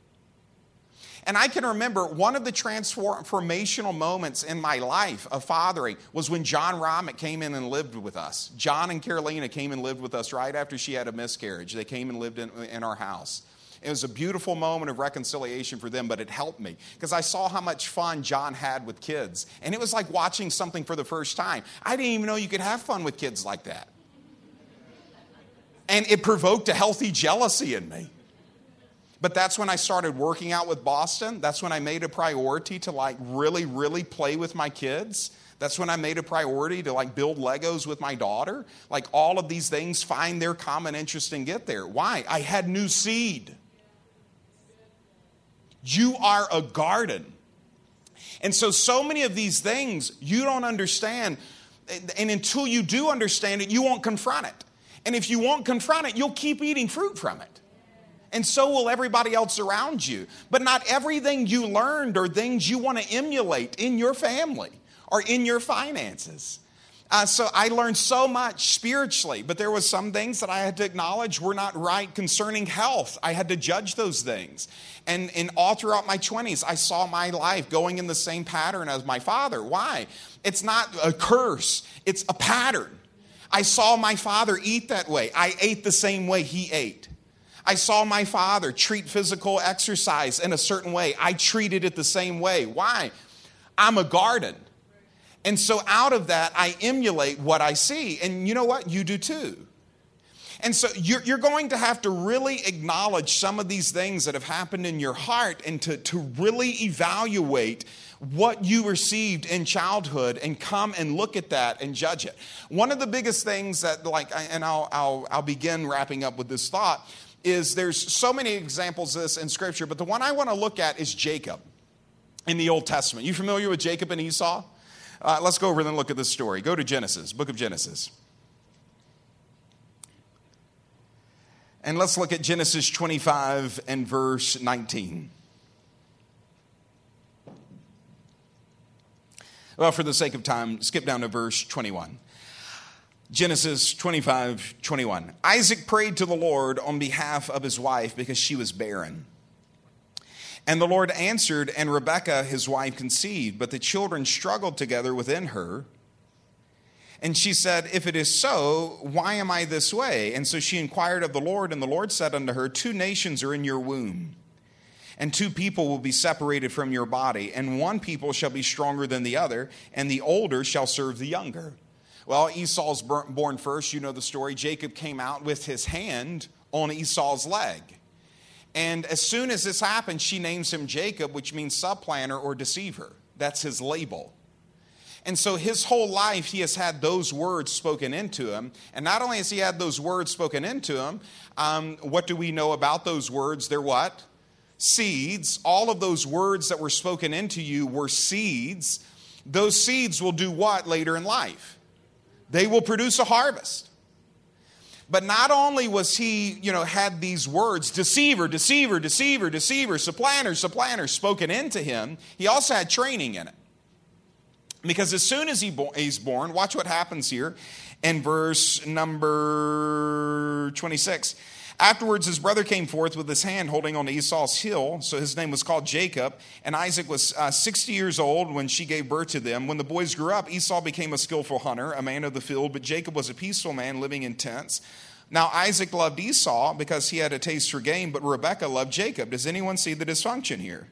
And 1.26 1.38
I 1.38 1.48
can 1.48 1.66
remember 1.66 2.06
one 2.06 2.36
of 2.36 2.44
the 2.44 2.52
transformational 2.52 3.96
moments 3.96 4.44
in 4.44 4.60
my 4.60 4.80
life 4.80 5.28
of 5.32 5.46
fathering 5.46 5.98
was 6.12 6.30
when 6.30 6.44
John 6.44 6.76
Romick 6.76 7.18
came 7.18 7.42
in 7.42 7.54
and 7.54 7.70
lived 7.70 7.96
with 7.96 8.18
us. 8.18 8.50
John 8.58 8.92
and 8.92 9.02
Carolina 9.02 9.48
came 9.48 9.72
and 9.72 9.82
lived 9.82 10.02
with 10.02 10.14
us 10.14 10.34
right 10.34 10.54
after 10.54 10.78
she 10.78 10.94
had 10.94 11.08
a 11.08 11.12
miscarriage. 11.14 11.74
They 11.74 11.86
came 11.86 12.10
and 12.10 12.20
lived 12.20 12.40
in, 12.40 12.52
in 12.72 12.84
our 12.84 12.96
house. 12.96 13.44
It 13.82 13.90
was 13.90 14.04
a 14.04 14.10
beautiful 14.10 14.56
moment 14.56 14.90
of 14.90 15.00
reconciliation 15.00 15.78
for 15.78 15.90
them, 15.90 16.08
but 16.08 16.22
it 16.22 16.30
helped 16.30 16.60
me 16.60 16.78
because 16.96 17.12
I 17.12 17.20
saw 17.22 17.50
how 17.50 17.60
much 17.60 17.90
fun 17.90 18.24
John 18.24 18.54
had 18.54 18.86
with 18.86 19.02
kids. 19.02 19.46
And 19.62 19.74
it 19.74 19.80
was 19.80 19.94
like 19.94 20.10
watching 20.10 20.50
something 20.50 20.86
for 20.86 20.96
the 20.96 21.04
first 21.04 21.36
time. 21.36 21.64
I 21.84 21.98
didn't 21.98 22.12
even 22.12 22.26
know 22.26 22.36
you 22.36 22.48
could 22.48 22.62
have 22.62 22.82
fun 22.82 23.04
with 23.04 23.18
kids 23.18 23.46
like 23.46 23.64
that. 23.64 23.90
And 25.90 26.10
it 26.10 26.24
provoked 26.24 26.70
a 26.70 26.74
healthy 26.74 27.12
jealousy 27.12 27.76
in 27.76 27.90
me. 27.90 28.10
But 29.24 29.34
that's 29.34 29.58
when 29.58 29.70
I 29.70 29.78
started 29.78 30.18
working 30.18 30.52
out 30.52 30.68
with 30.68 30.84
Boston. 30.84 31.40
That's 31.40 31.64
when 31.64 31.72
I 31.72 31.80
made 31.80 32.04
a 32.04 32.10
priority 32.10 32.78
to 32.80 32.92
like 32.92 33.16
really, 33.22 33.64
really 33.64 34.04
play 34.04 34.36
with 34.36 34.54
my 34.54 34.68
kids. 34.68 35.32
That's 35.60 35.80
when 35.80 35.90
I 35.90 35.96
made 35.96 36.18
a 36.18 36.24
priority 36.24 36.84
to 36.84 36.92
like 36.92 37.16
build 37.16 37.38
Legos 37.38 37.88
with 37.88 38.02
my 38.02 38.16
daughter. 38.16 38.66
Like 38.90 39.06
all 39.14 39.40
of 39.40 39.48
these 39.48 39.70
things 39.70 40.04
find 40.04 40.42
their 40.42 40.54
common 40.54 40.94
interest 40.94 41.32
and 41.32 41.46
get 41.46 41.66
there. 41.66 41.88
Why? 41.88 42.26
I 42.28 42.42
had 42.42 42.68
new 42.68 42.90
seed. 42.90 43.56
You 45.86 46.18
are 46.22 46.46
a 46.52 46.62
garden. 46.62 47.32
And 48.42 48.54
so, 48.54 48.72
so 48.72 49.04
many 49.04 49.24
of 49.24 49.36
these 49.36 49.62
things 49.62 50.12
you 50.20 50.44
don't 50.44 50.66
understand. 50.66 51.38
And 52.18 52.30
until 52.30 52.68
you 52.68 52.84
do 52.84 53.08
understand 53.08 53.62
it, 53.62 53.72
you 53.72 53.84
won't 53.84 54.04
confront 54.04 54.48
it. 54.48 54.66
And 55.06 55.16
if 55.16 55.30
you 55.30 55.40
won't 55.40 55.64
confront 55.64 56.08
it, 56.08 56.18
you'll 56.18 56.32
keep 56.32 56.62
eating 56.62 56.90
fruit 56.90 57.18
from 57.18 57.40
it. 57.40 57.53
And 58.34 58.46
so 58.46 58.69
will 58.69 58.89
everybody 58.89 59.34
else 59.34 59.60
around 59.60 60.06
you. 60.06 60.28
But 60.50 60.62
not 60.62 60.84
everything 60.88 61.48
you 61.48 61.67
learned 61.67 62.17
are 62.17 62.28
things 62.28 62.69
you 62.69 62.80
want 62.80 62.98
to 62.98 63.13
emulate 63.13 63.76
in 63.76 63.98
your 63.98 64.13
family 64.13 64.72
or 65.08 65.22
in 65.22 65.46
your 65.46 65.60
finances. 65.60 66.60
Uh, 67.12 67.28
so 67.28 67.48
I 67.54 67.67
learned 67.67 67.96
so 67.96 68.28
much 68.28 68.74
spiritually, 68.74 69.43
but 69.43 69.60
there 69.60 69.69
was 69.69 69.88
some 69.88 70.12
things 70.12 70.39
that 70.39 70.50
I 70.50 70.62
had 70.62 70.78
to 70.78 70.84
acknowledge 70.84 71.39
were 71.39 71.54
not 71.54 71.76
right 71.76 72.13
concerning 72.15 72.65
health. 72.65 73.19
I 73.22 73.34
had 73.34 73.50
to 73.50 73.56
judge 73.56 73.93
those 73.93 74.24
things. 74.24 74.67
And, 75.06 75.30
and 75.36 75.52
all 75.56 75.76
throughout 75.76 76.08
my 76.08 76.17
20s, 76.17 76.63
I 76.67 76.74
saw 76.74 77.06
my 77.06 77.30
life 77.30 77.69
going 77.69 78.00
in 78.00 78.08
the 78.08 78.15
same 78.15 78.43
pattern 78.43 78.89
as 78.89 79.06
my 79.06 79.19
father. 79.19 79.62
Why? 79.62 80.08
It's 80.43 80.63
not 80.63 80.89
a 81.04 81.13
curse, 81.13 81.88
it's 82.08 82.26
a 82.28 82.34
pattern. 82.34 82.98
I 83.52 83.62
saw 83.62 83.96
my 83.96 84.15
father 84.15 84.58
eat 84.63 84.89
that 84.89 85.08
way. 85.08 85.30
I 85.36 85.54
ate 85.62 85.84
the 85.84 85.91
same 85.91 86.26
way 86.26 86.41
he 86.41 86.72
ate. 86.72 87.08
I 87.65 87.76
saw 87.76 88.04
my 88.04 88.26
father 88.26 88.71
treat 88.71 89.08
physical 89.08 89.60
exercise 89.60 90.39
in 90.39 90.54
a 90.54 90.58
certain 90.58 90.91
way. 90.91 91.15
I 91.19 91.34
treated 91.34 91.84
it 91.86 91.95
the 91.95 92.04
same 92.04 92.39
way. 92.39 92.65
Why? 92.65 93.12
I'm 93.78 93.97
a 93.97 94.04
garden. 94.04 94.56
And 95.45 95.60
so 95.60 95.82
out 95.88 96.13
of 96.13 96.28
that, 96.28 96.54
I 96.56 96.76
emulate 96.82 97.39
what 97.39 97.62
I 97.62 97.73
see. 97.73 98.19
And 98.21 98.47
you 98.47 98.54
know 98.54 98.65
what? 98.65 98.89
You 98.89 99.04
do 99.04 99.17
too. 99.17 99.58
And 100.63 100.73
so 100.73 100.88
you're, 100.95 101.21
you're 101.23 101.38
going 101.38 101.69
to 101.69 101.78
have 101.78 102.02
to 102.04 102.10
really 102.10 102.65
acknowledge 102.65 103.38
some 103.38 103.60
of 103.60 103.67
these 103.67 103.91
things 103.91 104.23
that 104.26 104.34
have 104.34 104.45
happened 104.45 104.86
in 104.86 104.99
your 104.99 105.13
heart 105.13 105.62
and 105.65 105.82
to, 105.82 105.97
to 105.97 106.19
really 106.19 106.69
evaluate 106.84 107.84
what 108.32 108.63
you 108.63 108.88
received 108.88 109.45
in 109.45 109.65
childhood 109.65 110.38
and 110.38 110.58
come 110.58 110.93
and 110.97 111.17
look 111.17 111.36
at 111.36 111.49
that 111.49 111.82
and 111.82 111.93
judge 111.93 112.26
it. 112.26 112.38
One 112.69 112.93
of 112.93 112.99
the 112.99 113.08
biggest 113.08 113.43
things 113.43 113.82
that, 113.82 114.06
like, 114.06 114.30
and 114.52 114.63
I'll, 114.63 114.88
I'll, 114.93 115.28
I'll 115.30 115.41
begin 115.41 115.86
wrapping 115.86 116.23
up 116.23 116.38
with 116.38 116.47
this 116.47 116.69
thought, 116.69 117.06
is 117.43 117.75
there's 117.75 118.12
so 118.12 118.32
many 118.32 118.53
examples 118.53 119.15
of 119.15 119.23
this 119.23 119.38
in 119.38 119.49
Scripture, 119.49 119.86
but 119.86 119.97
the 119.97 120.06
one 120.06 120.21
I 120.21 120.32
want 120.32 120.49
to 120.49 120.56
look 120.56 120.79
at 120.79 120.99
is 120.99 121.13
Jacob 121.13 121.60
in 122.47 122.58
the 122.58 122.69
Old 122.69 122.86
Testament. 122.86 123.25
You 123.25 123.34
familiar 123.34 123.69
with 123.69 123.79
Jacob 123.79 124.12
and 124.12 124.21
Esau? 124.21 124.63
Uh, 125.21 125.39
let's 125.41 125.58
go 125.58 125.69
over 125.69 125.82
and 125.82 125.95
look 125.95 126.12
at 126.12 126.17
this 126.17 126.29
story. 126.29 126.62
Go 126.62 126.75
to 126.75 126.84
Genesis, 126.84 127.34
book 127.34 127.49
of 127.49 127.56
Genesis. 127.56 128.12
And 131.84 131.97
let's 131.97 132.17
look 132.17 132.32
at 132.32 132.41
Genesis 132.41 132.89
25 132.89 133.82
and 133.88 134.08
verse 134.08 134.60
19. 134.60 135.29
Well, 139.75 139.91
for 139.91 140.03
the 140.03 140.13
sake 140.13 140.34
of 140.34 140.43
time, 140.43 140.82
skip 140.82 141.03
down 141.03 141.21
to 141.21 141.27
verse 141.27 141.63
21. 141.65 142.19
Genesis 143.34 143.96
25, 143.96 144.76
21. 144.84 145.34
Isaac 145.43 145.88
prayed 145.88 146.17
to 146.17 146.26
the 146.28 146.36
Lord 146.36 146.78
on 146.78 147.00
behalf 147.00 147.50
of 147.50 147.63
his 147.63 147.80
wife 147.80 148.15
because 148.15 148.38
she 148.38 148.56
was 148.56 148.72
barren. 148.72 149.26
And 150.67 150.80
the 150.80 150.88
Lord 150.88 151.10
answered, 151.10 151.72
and 151.76 151.91
Rebekah, 151.91 152.43
his 152.43 152.69
wife, 152.69 152.96
conceived, 152.96 153.58
but 153.58 153.72
the 153.72 153.80
children 153.80 154.24
struggled 154.24 154.78
together 154.78 155.15
within 155.15 155.48
her. 155.48 155.86
And 157.24 157.36
she 157.36 157.56
said, 157.56 157.89
If 157.91 158.06
it 158.06 158.15
is 158.15 158.32
so, 158.32 159.00
why 159.02 159.34
am 159.34 159.50
I 159.50 159.65
this 159.65 159.91
way? 159.91 160.36
And 160.36 160.48
so 160.48 160.60
she 160.60 160.78
inquired 160.78 161.24
of 161.24 161.34
the 161.34 161.41
Lord, 161.41 161.74
and 161.74 161.82
the 161.82 161.88
Lord 161.88 162.12
said 162.12 162.36
unto 162.36 162.54
her, 162.54 162.69
Two 162.69 162.93
nations 162.93 163.41
are 163.41 163.56
in 163.56 163.63
your 163.63 163.80
womb, 163.80 164.36
and 165.17 165.34
two 165.34 165.50
people 165.50 165.88
will 165.88 165.98
be 165.98 166.12
separated 166.12 166.72
from 166.72 166.91
your 166.91 167.08
body, 167.08 167.52
and 167.52 167.80
one 167.80 168.00
people 168.00 168.32
shall 168.32 168.52
be 168.52 168.62
stronger 168.62 169.08
than 169.08 169.24
the 169.24 169.38
other, 169.38 169.72
and 169.91 170.12
the 170.12 170.22
older 170.22 170.63
shall 170.63 170.86
serve 170.86 171.17
the 171.17 171.26
younger. 171.26 171.74
Well, 172.26 172.50
Esau's 172.54 173.02
born 173.02 173.58
first. 173.58 173.94
You 173.94 174.00
know 174.00 174.12
the 174.12 174.22
story. 174.22 174.56
Jacob 174.56 174.96
came 174.96 175.20
out 175.20 175.44
with 175.44 175.66
his 175.66 175.86
hand 175.86 176.48
on 176.72 176.92
Esau's 176.92 177.46
leg. 177.46 177.82
And 178.76 179.06
as 179.06 179.22
soon 179.22 179.52
as 179.52 179.64
this 179.64 179.80
happens, 179.80 180.22
she 180.22 180.40
names 180.40 180.74
him 180.74 180.88
Jacob, 180.88 181.34
which 181.34 181.54
means 181.54 181.76
supplanter 181.76 182.38
or 182.38 182.56
deceiver. 182.56 183.14
That's 183.38 183.62
his 183.62 183.82
label. 183.82 184.34
And 185.26 185.38
so 185.40 185.56
his 185.56 185.86
whole 185.86 186.10
life, 186.10 186.46
he 186.46 186.60
has 186.62 186.76
had 186.76 187.02
those 187.02 187.32
words 187.32 187.72
spoken 187.72 188.14
into 188.14 188.52
him. 188.52 188.72
And 188.94 189.06
not 189.06 189.22
only 189.22 189.38
has 189.38 189.50
he 189.50 189.60
had 189.60 189.80
those 189.80 190.00
words 190.00 190.32
spoken 190.32 190.66
into 190.66 191.02
him, 191.02 191.22
um, 191.58 191.98
what 192.02 192.28
do 192.28 192.36
we 192.36 192.52
know 192.52 192.74
about 192.74 193.06
those 193.06 193.32
words? 193.32 193.68
They're 193.68 193.82
what? 193.82 194.24
Seeds. 194.78 195.60
All 195.64 195.90
of 195.90 196.00
those 196.00 196.28
words 196.28 196.70
that 196.70 196.80
were 196.80 196.90
spoken 196.90 197.34
into 197.34 197.62
you 197.62 197.88
were 197.88 198.10
seeds. 198.10 199.06
Those 199.46 199.84
seeds 199.84 200.22
will 200.22 200.32
do 200.34 200.52
what 200.52 200.88
later 200.88 201.16
in 201.16 201.24
life? 201.24 201.78
They 202.49 202.67
will 202.67 202.82
produce 202.82 203.19
a 203.19 203.23
harvest. 203.23 203.89
But 205.10 205.23
not 205.23 205.51
only 205.51 205.88
was 205.88 206.15
he, 206.17 206.51
you 206.53 206.71
know, 206.71 206.84
had 206.84 207.21
these 207.21 207.47
words, 207.47 207.91
deceiver, 207.91 208.47
deceiver, 208.47 208.99
deceiver, 208.99 209.49
deceiver, 209.49 209.97
supplanter, 209.97 210.56
supplanter, 210.56 211.08
spoken 211.08 211.51
into 211.51 211.82
him, 211.82 212.17
he 212.38 212.47
also 212.47 212.73
had 212.73 212.89
training 212.89 213.36
in 213.36 213.47
it. 213.47 213.56
Because 214.82 215.13
as 215.13 215.23
soon 215.23 215.49
as 215.49 215.62
he 215.62 215.71
bo- 215.71 215.91
he's 215.95 216.19
born, 216.19 216.53
watch 216.53 216.75
what 216.75 216.88
happens 216.88 217.29
here 217.29 217.56
in 218.03 218.21
verse 218.21 218.86
number 218.86 220.71
26. 220.75 221.36
Afterwards, 221.80 222.26
his 222.26 222.40
brother 222.40 222.64
came 222.64 222.86
forth 222.86 223.16
with 223.16 223.28
his 223.28 223.44
hand 223.44 223.70
holding 223.70 223.96
on 223.96 224.08
Esau's 224.08 224.58
heel. 224.58 225.02
So 225.02 225.20
his 225.20 225.36
name 225.36 225.52
was 225.52 225.64
called 225.64 225.86
Jacob. 225.86 226.36
And 226.64 226.76
Isaac 226.76 227.10
was 227.10 227.34
uh, 227.34 227.52
60 227.52 227.92
years 227.92 228.20
old 228.20 228.54
when 228.54 228.68
she 228.68 228.86
gave 228.86 229.10
birth 229.10 229.30
to 229.30 229.40
them. 229.40 229.68
When 229.68 229.78
the 229.78 229.84
boys 229.84 230.16
grew 230.16 230.34
up, 230.34 230.52
Esau 230.52 230.82
became 230.82 231.14
a 231.14 231.18
skillful 231.18 231.60
hunter, 231.60 231.92
a 231.94 232.02
man 232.02 232.24
of 232.24 232.34
the 232.34 232.42
field, 232.42 232.74
but 232.74 232.82
Jacob 232.82 233.16
was 233.16 233.30
a 233.30 233.34
peaceful 233.34 233.74
man 233.74 234.00
living 234.00 234.24
in 234.24 234.36
tents. 234.36 234.82
Now, 235.30 235.50
Isaac 235.54 235.94
loved 235.94 236.20
Esau 236.20 236.76
because 236.76 237.10
he 237.10 237.18
had 237.18 237.34
a 237.34 237.40
taste 237.40 237.72
for 237.72 237.80
game, 237.80 238.12
but 238.12 238.22
Rebekah 238.22 238.68
loved 238.68 238.92
Jacob. 238.92 239.32
Does 239.32 239.48
anyone 239.48 239.78
see 239.78 239.96
the 239.96 240.06
dysfunction 240.06 240.60
here? 240.60 240.88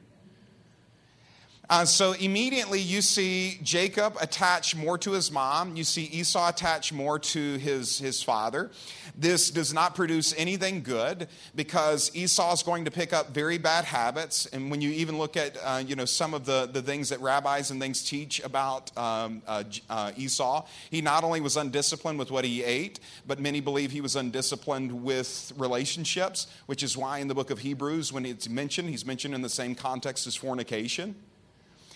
Uh, 1.70 1.84
so 1.84 2.12
immediately 2.12 2.80
you 2.80 3.00
see 3.00 3.58
Jacob 3.62 4.16
attach 4.20 4.74
more 4.74 4.98
to 4.98 5.12
his 5.12 5.30
mom. 5.30 5.76
You 5.76 5.84
see 5.84 6.04
Esau 6.04 6.48
attach 6.48 6.92
more 6.92 7.18
to 7.20 7.56
his, 7.56 7.98
his 7.98 8.22
father. 8.22 8.70
This 9.16 9.50
does 9.50 9.72
not 9.72 9.94
produce 9.94 10.34
anything 10.36 10.82
good 10.82 11.28
because 11.54 12.14
Esau 12.14 12.52
is 12.52 12.62
going 12.62 12.84
to 12.86 12.90
pick 12.90 13.12
up 13.12 13.32
very 13.32 13.58
bad 13.58 13.84
habits. 13.84 14.46
And 14.46 14.70
when 14.70 14.80
you 14.80 14.90
even 14.90 15.18
look 15.18 15.36
at 15.36 15.56
uh, 15.62 15.82
you 15.86 15.94
know 15.94 16.04
some 16.04 16.34
of 16.34 16.44
the, 16.44 16.68
the 16.70 16.82
things 16.82 17.10
that 17.10 17.20
rabbis 17.20 17.70
and 17.70 17.80
things 17.80 18.02
teach 18.02 18.40
about 18.40 18.96
um, 18.98 19.42
uh, 19.46 19.62
uh 19.88 20.12
Esau, 20.16 20.66
he 20.90 21.00
not 21.00 21.22
only 21.22 21.40
was 21.40 21.56
undisciplined 21.56 22.18
with 22.18 22.30
what 22.30 22.44
he 22.44 22.64
ate, 22.64 22.98
but 23.26 23.38
many 23.38 23.60
believe 23.60 23.92
he 23.92 24.00
was 24.00 24.16
undisciplined 24.16 25.04
with 25.04 25.52
relationships, 25.56 26.48
which 26.66 26.82
is 26.82 26.96
why 26.96 27.18
in 27.18 27.28
the 27.28 27.34
book 27.34 27.50
of 27.50 27.60
Hebrews, 27.60 28.12
when 28.12 28.26
it's 28.26 28.48
mentioned, 28.48 28.88
he's 28.88 29.06
mentioned 29.06 29.34
in 29.34 29.42
the 29.42 29.48
same 29.48 29.74
context 29.74 30.26
as 30.26 30.34
fornication. 30.34 31.14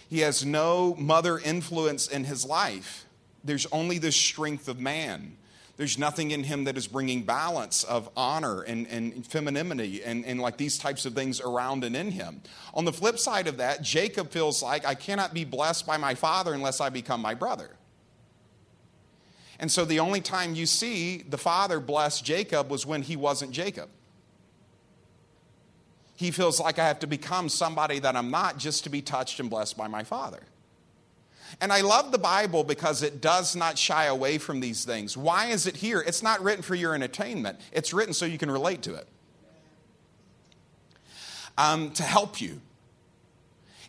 He 0.09 0.21
has 0.21 0.45
no 0.45 0.95
mother 0.95 1.39
influence 1.39 2.07
in 2.07 2.25
his 2.25 2.45
life. 2.45 3.07
There's 3.45 3.67
only 3.67 3.99
the 3.99 4.13
strength 4.13 4.69
of 4.69 4.79
man. 4.79 5.37
There's 5.77 5.99
nothing 5.99 6.31
in 6.31 6.45
him 6.45 6.65
that 6.65 6.79
is 6.79 6.87
bringing 6.87 7.23
balance 7.23 7.85
of 7.85 8.09
honor 8.17 8.63
and, 8.63 8.87
and 8.87 9.27
femininity 9.27 10.03
and, 10.03 10.25
and 10.25 10.41
like 10.41 10.57
these 10.57 10.79
types 10.79 11.05
of 11.05 11.13
things 11.13 11.41
around 11.41 11.85
and 11.85 11.95
in 11.95 12.13
him. 12.13 12.41
On 12.73 12.87
the 12.87 12.93
flip 12.93 13.19
side 13.19 13.47
of 13.47 13.59
that, 13.59 13.83
Jacob 13.83 14.31
feels 14.31 14.63
like 14.63 14.87
I 14.87 14.95
cannot 14.95 15.35
be 15.35 15.45
blessed 15.45 15.87
by 15.87 15.99
my 15.99 16.15
father 16.15 16.55
unless 16.55 16.81
I 16.81 16.89
become 16.89 17.21
my 17.21 17.35
brother. 17.35 17.77
And 19.59 19.71
so 19.71 19.85
the 19.85 20.01
only 20.01 20.21
time 20.21 20.55
you 20.55 20.67
see 20.67 21.19
the 21.19 21.39
father 21.39 21.79
bless 21.79 22.21
Jacob 22.21 22.71
was 22.71 22.87
when 22.87 23.03
he 23.03 23.17
wasn't 23.17 23.53
Jacob. 23.53 23.91
He 26.17 26.31
feels 26.31 26.59
like 26.59 26.79
I 26.79 26.87
have 26.89 26.99
to 27.01 27.07
become 27.07 27.49
somebody 27.49 27.99
that 28.01 28.17
I'm 28.17 28.31
not 28.31 28.59
just 28.59 28.85
to 28.85 28.91
be 28.91 29.03
touched 29.03 29.39
and 29.39 29.51
blessed 29.51 29.77
by 29.77 29.87
my 29.87 30.03
father. 30.03 30.43
And 31.61 31.73
I 31.73 31.83
love 31.83 32.11
the 32.11 32.19
Bible 32.19 32.65
because 32.65 33.03
it 33.03 33.21
does 33.21 33.55
not 33.55 33.79
shy 33.79 34.07
away 34.07 34.39
from 34.39 34.61
these 34.61 34.85
things. 34.85 35.17
Why 35.17 35.47
is 35.47 35.67
it 35.67 35.77
here? 35.77 36.03
It's 36.05 36.23
not 36.23 36.43
written 36.43 36.63
for 36.63 36.75
your 36.75 36.95
entertainment, 36.95 37.61
it's 37.71 37.93
written 37.93 38.15
so 38.15 38.27
you 38.27 38.39
can 38.39 38.51
relate 38.51 38.83
to 38.83 38.95
it, 38.95 39.07
um, 41.57 41.91
to 41.93 42.03
help 42.03 42.41
you 42.41 42.61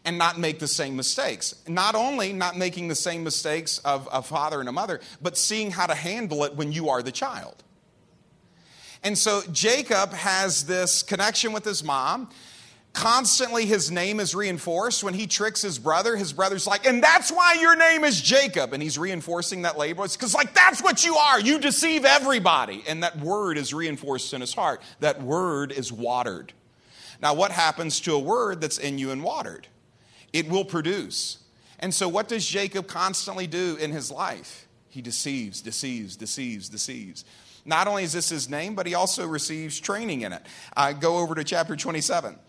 and 0.05 0.17
not 0.17 0.39
make 0.39 0.59
the 0.59 0.67
same 0.67 0.95
mistakes. 0.95 1.55
Not 1.67 1.95
only 1.95 2.31
not 2.31 2.57
making 2.57 2.87
the 2.87 2.95
same 2.95 3.23
mistakes 3.23 3.79
of 3.79 4.07
a 4.11 4.21
father 4.21 4.59
and 4.59 4.69
a 4.69 4.71
mother, 4.71 5.01
but 5.21 5.37
seeing 5.37 5.71
how 5.71 5.85
to 5.85 5.95
handle 5.95 6.43
it 6.45 6.55
when 6.55 6.71
you 6.71 6.89
are 6.89 7.01
the 7.01 7.11
child. 7.11 7.63
And 9.03 9.17
so 9.17 9.41
Jacob 9.51 10.13
has 10.13 10.65
this 10.65 11.03
connection 11.03 11.53
with 11.53 11.63
his 11.63 11.83
mom. 11.83 12.29
Constantly, 12.93 13.67
his 13.67 13.91
name 13.91 14.19
is 14.19 14.33
reinforced. 14.33 15.03
When 15.03 15.13
he 15.13 15.27
tricks 15.27 15.61
his 15.61 15.77
brother, 15.77 16.15
his 16.15 16.33
brother's 16.33 16.65
like, 16.65 16.87
and 16.87 17.03
that's 17.03 17.31
why 17.31 17.53
your 17.53 17.75
name 17.75 18.03
is 18.03 18.19
Jacob. 18.19 18.73
And 18.73 18.81
he's 18.81 18.97
reinforcing 18.97 19.61
that 19.61 19.77
label. 19.77 20.03
It's 20.03 20.17
because, 20.17 20.33
like, 20.33 20.55
that's 20.55 20.81
what 20.81 21.05
you 21.05 21.15
are. 21.15 21.39
You 21.39 21.59
deceive 21.59 22.05
everybody. 22.05 22.83
And 22.87 23.03
that 23.03 23.19
word 23.19 23.59
is 23.59 23.71
reinforced 23.71 24.33
in 24.33 24.41
his 24.41 24.53
heart. 24.53 24.81
That 24.99 25.21
word 25.21 25.71
is 25.71 25.91
watered. 25.91 26.53
Now, 27.21 27.35
what 27.35 27.51
happens 27.51 27.99
to 28.01 28.13
a 28.13 28.19
word 28.19 28.61
that's 28.61 28.79
in 28.79 28.97
you 28.97 29.11
and 29.11 29.23
watered? 29.23 29.67
It 30.33 30.49
will 30.49 30.65
produce. 30.65 31.37
And 31.79 31.93
so, 31.93 32.09
what 32.09 32.27
does 32.27 32.47
Jacob 32.47 32.87
constantly 32.87 33.45
do 33.45 33.77
in 33.79 33.91
his 33.91 34.09
life? 34.09 34.67
He 34.89 35.03
deceives, 35.03 35.61
deceives, 35.61 36.15
deceives, 36.15 36.69
deceives. 36.69 37.25
Not 37.67 37.87
only 37.87 38.03
is 38.03 38.13
this 38.13 38.29
his 38.29 38.49
name, 38.49 38.73
but 38.73 38.87
he 38.87 38.95
also 38.95 39.27
receives 39.27 39.79
training 39.79 40.21
in 40.21 40.31
it. 40.31 40.41
Uh, 40.75 40.93
go 40.93 41.17
over 41.17 41.35
to 41.35 41.43
chapter 41.43 41.75
27. 41.75 42.39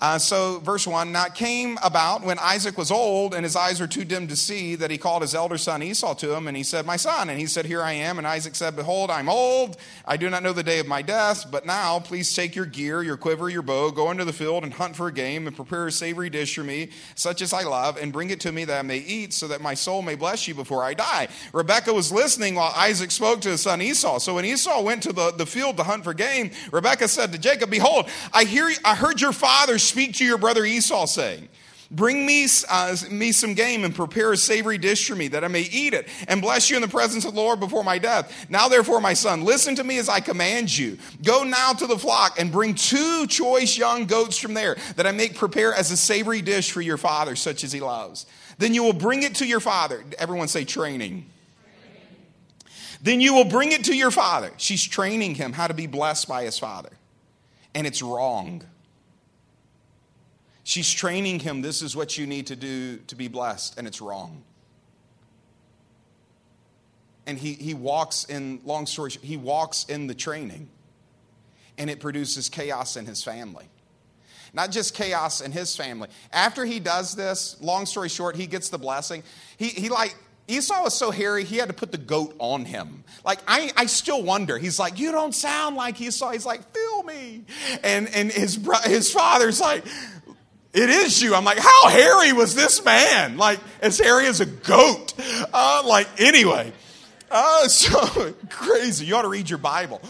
Uh, 0.00 0.18
so, 0.18 0.60
verse 0.60 0.86
1 0.86 1.12
Now 1.12 1.26
it 1.26 1.34
came 1.34 1.78
about 1.82 2.22
when 2.22 2.38
Isaac 2.38 2.78
was 2.78 2.90
old 2.90 3.34
and 3.34 3.44
his 3.44 3.54
eyes 3.54 3.80
were 3.80 3.86
too 3.86 4.04
dim 4.04 4.28
to 4.28 4.36
see 4.36 4.74
that 4.76 4.90
he 4.90 4.96
called 4.96 5.20
his 5.20 5.34
elder 5.34 5.58
son 5.58 5.82
Esau 5.82 6.14
to 6.14 6.34
him 6.34 6.48
and 6.48 6.56
he 6.56 6.62
said, 6.62 6.86
My 6.86 6.96
son. 6.96 7.28
And 7.28 7.38
he 7.38 7.46
said, 7.46 7.66
Here 7.66 7.82
I 7.82 7.92
am. 7.92 8.16
And 8.16 8.26
Isaac 8.26 8.54
said, 8.54 8.76
Behold, 8.76 9.10
I'm 9.10 9.28
old. 9.28 9.76
I 10.06 10.16
do 10.16 10.30
not 10.30 10.42
know 10.42 10.54
the 10.54 10.62
day 10.62 10.78
of 10.78 10.86
my 10.86 11.02
death. 11.02 11.50
But 11.50 11.66
now 11.66 12.00
please 12.00 12.34
take 12.34 12.56
your 12.56 12.64
gear, 12.64 13.02
your 13.02 13.18
quiver, 13.18 13.50
your 13.50 13.60
bow, 13.60 13.90
go 13.90 14.10
into 14.10 14.24
the 14.24 14.32
field 14.32 14.64
and 14.64 14.72
hunt 14.72 14.96
for 14.96 15.08
a 15.08 15.12
game 15.12 15.46
and 15.46 15.54
prepare 15.54 15.88
a 15.88 15.92
savory 15.92 16.30
dish 16.30 16.54
for 16.54 16.64
me, 16.64 16.88
such 17.14 17.42
as 17.42 17.52
I 17.52 17.62
love, 17.62 17.98
and 17.98 18.10
bring 18.10 18.30
it 18.30 18.40
to 18.40 18.52
me 18.52 18.64
that 18.64 18.78
I 18.78 18.82
may 18.82 18.98
eat, 18.98 19.34
so 19.34 19.48
that 19.48 19.60
my 19.60 19.74
soul 19.74 20.00
may 20.00 20.14
bless 20.14 20.48
you 20.48 20.54
before 20.54 20.82
I 20.82 20.94
die. 20.94 21.28
Rebekah 21.52 21.92
was 21.92 22.10
listening 22.10 22.54
while 22.54 22.72
Isaac 22.74 23.10
spoke 23.10 23.42
to 23.42 23.50
his 23.50 23.60
son 23.60 23.82
Esau. 23.82 24.18
So 24.18 24.36
when 24.36 24.46
Esau 24.46 24.80
went 24.80 25.02
to 25.02 25.12
the, 25.12 25.30
the 25.32 25.46
field 25.46 25.76
to 25.76 25.82
hunt 25.82 26.04
for 26.04 26.14
game, 26.14 26.52
Rebekah 26.72 27.08
said 27.08 27.32
to 27.32 27.38
Jacob, 27.38 27.70
Behold, 27.70 28.08
I, 28.32 28.44
hear, 28.44 28.70
I 28.82 28.94
heard 28.94 29.20
your 29.20 29.32
father 29.32 29.78
speak 29.90 30.14
to 30.14 30.24
your 30.24 30.38
brother 30.38 30.64
Esau 30.64 31.06
saying, 31.06 31.48
Bring 31.92 32.24
me, 32.24 32.46
uh, 32.68 32.94
me 33.10 33.32
some 33.32 33.54
game 33.54 33.84
and 33.84 33.92
prepare 33.92 34.30
a 34.30 34.36
savory 34.36 34.78
dish 34.78 35.08
for 35.08 35.16
me 35.16 35.26
that 35.28 35.42
I 35.42 35.48
may 35.48 35.62
eat 35.62 35.92
it 35.92 36.06
and 36.28 36.40
bless 36.40 36.70
you 36.70 36.76
in 36.76 36.82
the 36.82 36.88
presence 36.88 37.24
of 37.24 37.34
the 37.34 37.40
Lord 37.40 37.58
before 37.58 37.82
my 37.82 37.98
death. 37.98 38.46
Now, 38.48 38.68
therefore, 38.68 39.00
my 39.00 39.12
son, 39.12 39.44
listen 39.44 39.74
to 39.74 39.82
me 39.82 39.98
as 39.98 40.08
I 40.08 40.20
command 40.20 40.76
you. 40.76 40.98
Go 41.24 41.42
now 41.42 41.72
to 41.72 41.88
the 41.88 41.98
flock 41.98 42.38
and 42.38 42.52
bring 42.52 42.76
two 42.76 43.26
choice 43.26 43.76
young 43.76 44.06
goats 44.06 44.38
from 44.38 44.54
there 44.54 44.76
that 44.94 45.06
I 45.06 45.10
may 45.10 45.30
prepare 45.30 45.74
as 45.74 45.90
a 45.90 45.96
savory 45.96 46.42
dish 46.42 46.70
for 46.70 46.80
your 46.80 46.96
father, 46.96 47.34
such 47.34 47.64
as 47.64 47.72
he 47.72 47.80
loves. 47.80 48.24
Then 48.58 48.72
you 48.72 48.84
will 48.84 48.92
bring 48.92 49.24
it 49.24 49.34
to 49.36 49.46
your 49.46 49.60
father. 49.60 50.04
Everyone 50.16 50.46
say 50.46 50.64
training. 50.64 51.26
Then 53.02 53.20
you 53.20 53.34
will 53.34 53.46
bring 53.46 53.72
it 53.72 53.84
to 53.84 53.96
your 53.96 54.12
father. 54.12 54.52
She's 54.58 54.84
training 54.86 55.34
him 55.34 55.52
how 55.52 55.66
to 55.66 55.74
be 55.74 55.88
blessed 55.88 56.28
by 56.28 56.44
his 56.44 56.56
father. 56.56 56.90
And 57.74 57.84
it's 57.84 58.00
wrong. 58.00 58.62
She's 60.70 60.88
training 60.88 61.40
him, 61.40 61.62
this 61.62 61.82
is 61.82 61.96
what 61.96 62.16
you 62.16 62.28
need 62.28 62.46
to 62.46 62.54
do 62.54 62.98
to 63.08 63.16
be 63.16 63.26
blessed, 63.26 63.76
and 63.76 63.88
it's 63.88 64.00
wrong. 64.00 64.44
And 67.26 67.36
he, 67.36 67.54
he 67.54 67.74
walks 67.74 68.22
in, 68.26 68.60
long 68.64 68.86
story 68.86 69.10
short, 69.10 69.24
he 69.24 69.36
walks 69.36 69.84
in 69.86 70.06
the 70.06 70.14
training, 70.14 70.68
and 71.76 71.90
it 71.90 71.98
produces 71.98 72.48
chaos 72.48 72.96
in 72.96 73.04
his 73.04 73.24
family. 73.24 73.68
Not 74.54 74.70
just 74.70 74.94
chaos 74.94 75.40
in 75.40 75.50
his 75.50 75.74
family. 75.74 76.08
After 76.32 76.64
he 76.64 76.78
does 76.78 77.16
this, 77.16 77.56
long 77.60 77.84
story 77.84 78.08
short, 78.08 78.36
he 78.36 78.46
gets 78.46 78.68
the 78.68 78.78
blessing. 78.78 79.24
He, 79.56 79.70
he 79.70 79.88
like, 79.88 80.14
Esau 80.46 80.84
was 80.84 80.94
so 80.94 81.10
hairy, 81.10 81.42
he 81.42 81.56
had 81.56 81.68
to 81.68 81.74
put 81.74 81.90
the 81.90 81.98
goat 81.98 82.34
on 82.38 82.64
him. 82.64 83.02
Like, 83.24 83.40
I, 83.48 83.72
I 83.76 83.86
still 83.86 84.22
wonder. 84.22 84.56
He's 84.56 84.78
like, 84.78 85.00
You 85.00 85.10
don't 85.10 85.34
sound 85.34 85.74
like 85.74 86.00
Esau. 86.00 86.30
He's 86.30 86.46
like, 86.46 86.62
Feel 86.72 87.02
me. 87.02 87.44
And, 87.82 88.08
and 88.14 88.30
his, 88.30 88.58
his 88.84 89.12
father's 89.12 89.60
like, 89.60 89.84
it 90.72 90.88
is 90.88 91.20
you. 91.22 91.34
I'm 91.34 91.44
like, 91.44 91.58
how 91.58 91.88
hairy 91.88 92.32
was 92.32 92.54
this 92.54 92.84
man? 92.84 93.36
Like, 93.36 93.58
as 93.80 93.98
hairy 93.98 94.26
as 94.26 94.40
a 94.40 94.46
goat. 94.46 95.14
Uh, 95.52 95.82
like, 95.84 96.08
anyway. 96.20 96.72
Uh, 97.30 97.68
so 97.68 98.32
crazy. 98.48 99.06
You 99.06 99.16
ought 99.16 99.22
to 99.22 99.28
read 99.28 99.50
your 99.50 99.58
Bible. 99.58 100.00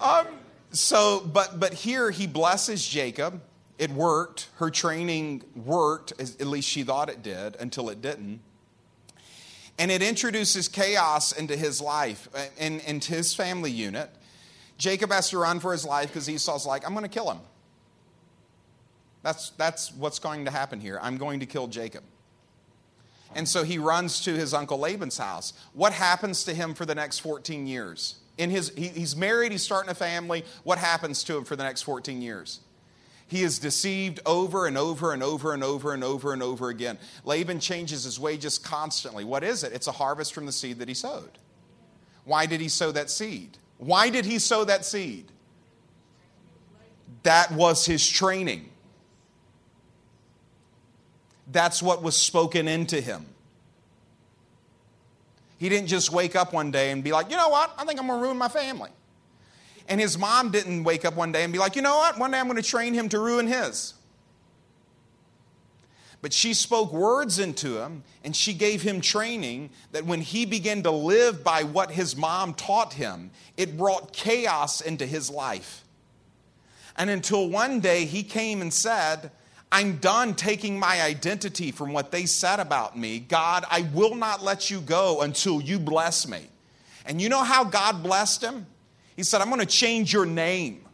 Um, 0.00 0.26
so, 0.72 1.20
but, 1.20 1.60
but 1.60 1.72
here 1.72 2.10
he 2.10 2.26
blesses 2.26 2.86
Jacob. 2.86 3.40
It 3.78 3.90
worked. 3.90 4.48
Her 4.56 4.70
training 4.70 5.42
worked, 5.54 6.12
at 6.20 6.46
least 6.46 6.68
she 6.68 6.82
thought 6.82 7.08
it 7.08 7.22
did, 7.22 7.56
until 7.56 7.88
it 7.88 8.02
didn't. 8.02 8.40
And 9.78 9.90
it 9.90 10.02
introduces 10.02 10.68
chaos 10.68 11.32
into 11.32 11.56
his 11.56 11.80
life 11.80 12.28
and 12.58 12.80
into 12.82 13.12
his 13.12 13.34
family 13.34 13.72
unit. 13.72 14.10
Jacob 14.78 15.10
has 15.10 15.30
to 15.30 15.38
run 15.38 15.60
for 15.60 15.72
his 15.72 15.84
life 15.84 16.08
because 16.08 16.28
Esau's 16.28 16.66
like, 16.66 16.86
I'm 16.86 16.94
going 16.94 17.04
to 17.04 17.08
kill 17.08 17.30
him. 17.30 17.38
That's, 19.24 19.50
that's 19.50 19.92
what's 19.94 20.18
going 20.18 20.44
to 20.44 20.50
happen 20.50 20.78
here. 20.78 20.98
I'm 21.02 21.16
going 21.16 21.40
to 21.40 21.46
kill 21.46 21.66
Jacob. 21.66 22.04
And 23.34 23.48
so 23.48 23.64
he 23.64 23.78
runs 23.78 24.20
to 24.24 24.34
his 24.34 24.52
uncle 24.54 24.78
Laban's 24.78 25.18
house. 25.18 25.54
What 25.72 25.92
happens 25.92 26.44
to 26.44 26.54
him 26.54 26.74
for 26.74 26.84
the 26.84 26.94
next 26.94 27.20
14 27.20 27.66
years? 27.66 28.16
In 28.36 28.50
his, 28.50 28.70
he, 28.76 28.88
he's 28.88 29.16
married, 29.16 29.50
he's 29.50 29.62
starting 29.62 29.90
a 29.90 29.94
family. 29.94 30.44
What 30.62 30.78
happens 30.78 31.24
to 31.24 31.38
him 31.38 31.44
for 31.44 31.56
the 31.56 31.64
next 31.64 31.82
14 31.82 32.20
years? 32.20 32.60
He 33.26 33.42
is 33.42 33.58
deceived 33.58 34.20
over 34.26 34.66
and 34.66 34.76
over 34.76 35.14
and 35.14 35.22
over 35.22 35.54
and 35.54 35.64
over 35.64 35.94
and 35.94 36.04
over 36.04 36.32
and 36.34 36.42
over 36.42 36.68
again. 36.68 36.98
Laban 37.24 37.60
changes 37.60 38.04
his 38.04 38.20
wages 38.20 38.58
constantly. 38.58 39.24
What 39.24 39.42
is 39.42 39.64
it? 39.64 39.72
It's 39.72 39.86
a 39.86 39.92
harvest 39.92 40.34
from 40.34 40.44
the 40.44 40.52
seed 40.52 40.78
that 40.80 40.88
he 40.88 40.94
sowed. 40.94 41.38
Why 42.26 42.44
did 42.44 42.60
he 42.60 42.68
sow 42.68 42.92
that 42.92 43.08
seed? 43.08 43.56
Why 43.78 44.10
did 44.10 44.26
he 44.26 44.38
sow 44.38 44.64
that 44.64 44.84
seed? 44.84 45.32
That 47.22 47.50
was 47.52 47.86
his 47.86 48.06
training. 48.06 48.68
That's 51.50 51.82
what 51.82 52.02
was 52.02 52.16
spoken 52.16 52.68
into 52.68 53.00
him. 53.00 53.26
He 55.58 55.68
didn't 55.68 55.88
just 55.88 56.12
wake 56.12 56.36
up 56.36 56.52
one 56.52 56.70
day 56.70 56.90
and 56.90 57.02
be 57.02 57.12
like, 57.12 57.30
you 57.30 57.36
know 57.36 57.48
what? 57.48 57.72
I 57.78 57.84
think 57.84 58.00
I'm 58.00 58.06
going 58.06 58.18
to 58.18 58.24
ruin 58.24 58.36
my 58.36 58.48
family. 58.48 58.90
And 59.88 60.00
his 60.00 60.18
mom 60.18 60.50
didn't 60.50 60.84
wake 60.84 61.04
up 61.04 61.14
one 61.14 61.32
day 61.32 61.44
and 61.44 61.52
be 61.52 61.58
like, 61.58 61.76
you 61.76 61.82
know 61.82 61.96
what? 61.96 62.18
One 62.18 62.30
day 62.30 62.38
I'm 62.38 62.46
going 62.48 62.60
to 62.60 62.68
train 62.68 62.94
him 62.94 63.08
to 63.10 63.18
ruin 63.18 63.46
his. 63.46 63.94
But 66.22 66.32
she 66.32 66.54
spoke 66.54 66.90
words 66.90 67.38
into 67.38 67.82
him 67.82 68.02
and 68.24 68.34
she 68.34 68.54
gave 68.54 68.80
him 68.80 69.02
training 69.02 69.68
that 69.92 70.06
when 70.06 70.22
he 70.22 70.46
began 70.46 70.82
to 70.84 70.90
live 70.90 71.44
by 71.44 71.64
what 71.64 71.90
his 71.90 72.16
mom 72.16 72.54
taught 72.54 72.94
him, 72.94 73.30
it 73.58 73.76
brought 73.76 74.14
chaos 74.14 74.80
into 74.80 75.04
his 75.04 75.28
life. 75.28 75.84
And 76.96 77.10
until 77.10 77.50
one 77.50 77.80
day 77.80 78.06
he 78.06 78.22
came 78.22 78.62
and 78.62 78.72
said, 78.72 79.32
I'm 79.74 79.96
done 79.96 80.36
taking 80.36 80.78
my 80.78 81.02
identity 81.02 81.72
from 81.72 81.92
what 81.92 82.12
they 82.12 82.26
said 82.26 82.60
about 82.60 82.96
me. 82.96 83.18
God, 83.18 83.64
I 83.68 83.80
will 83.92 84.14
not 84.14 84.40
let 84.40 84.70
you 84.70 84.80
go 84.80 85.22
until 85.22 85.60
you 85.60 85.80
bless 85.80 86.28
me. 86.28 86.46
And 87.04 87.20
you 87.20 87.28
know 87.28 87.42
how 87.42 87.64
God 87.64 88.00
blessed 88.00 88.44
him? 88.44 88.66
He 89.16 89.24
said, 89.24 89.40
I'm 89.40 89.48
going 89.48 89.58
to 89.58 89.66
change 89.66 90.12
your 90.12 90.26
name. 90.26 90.84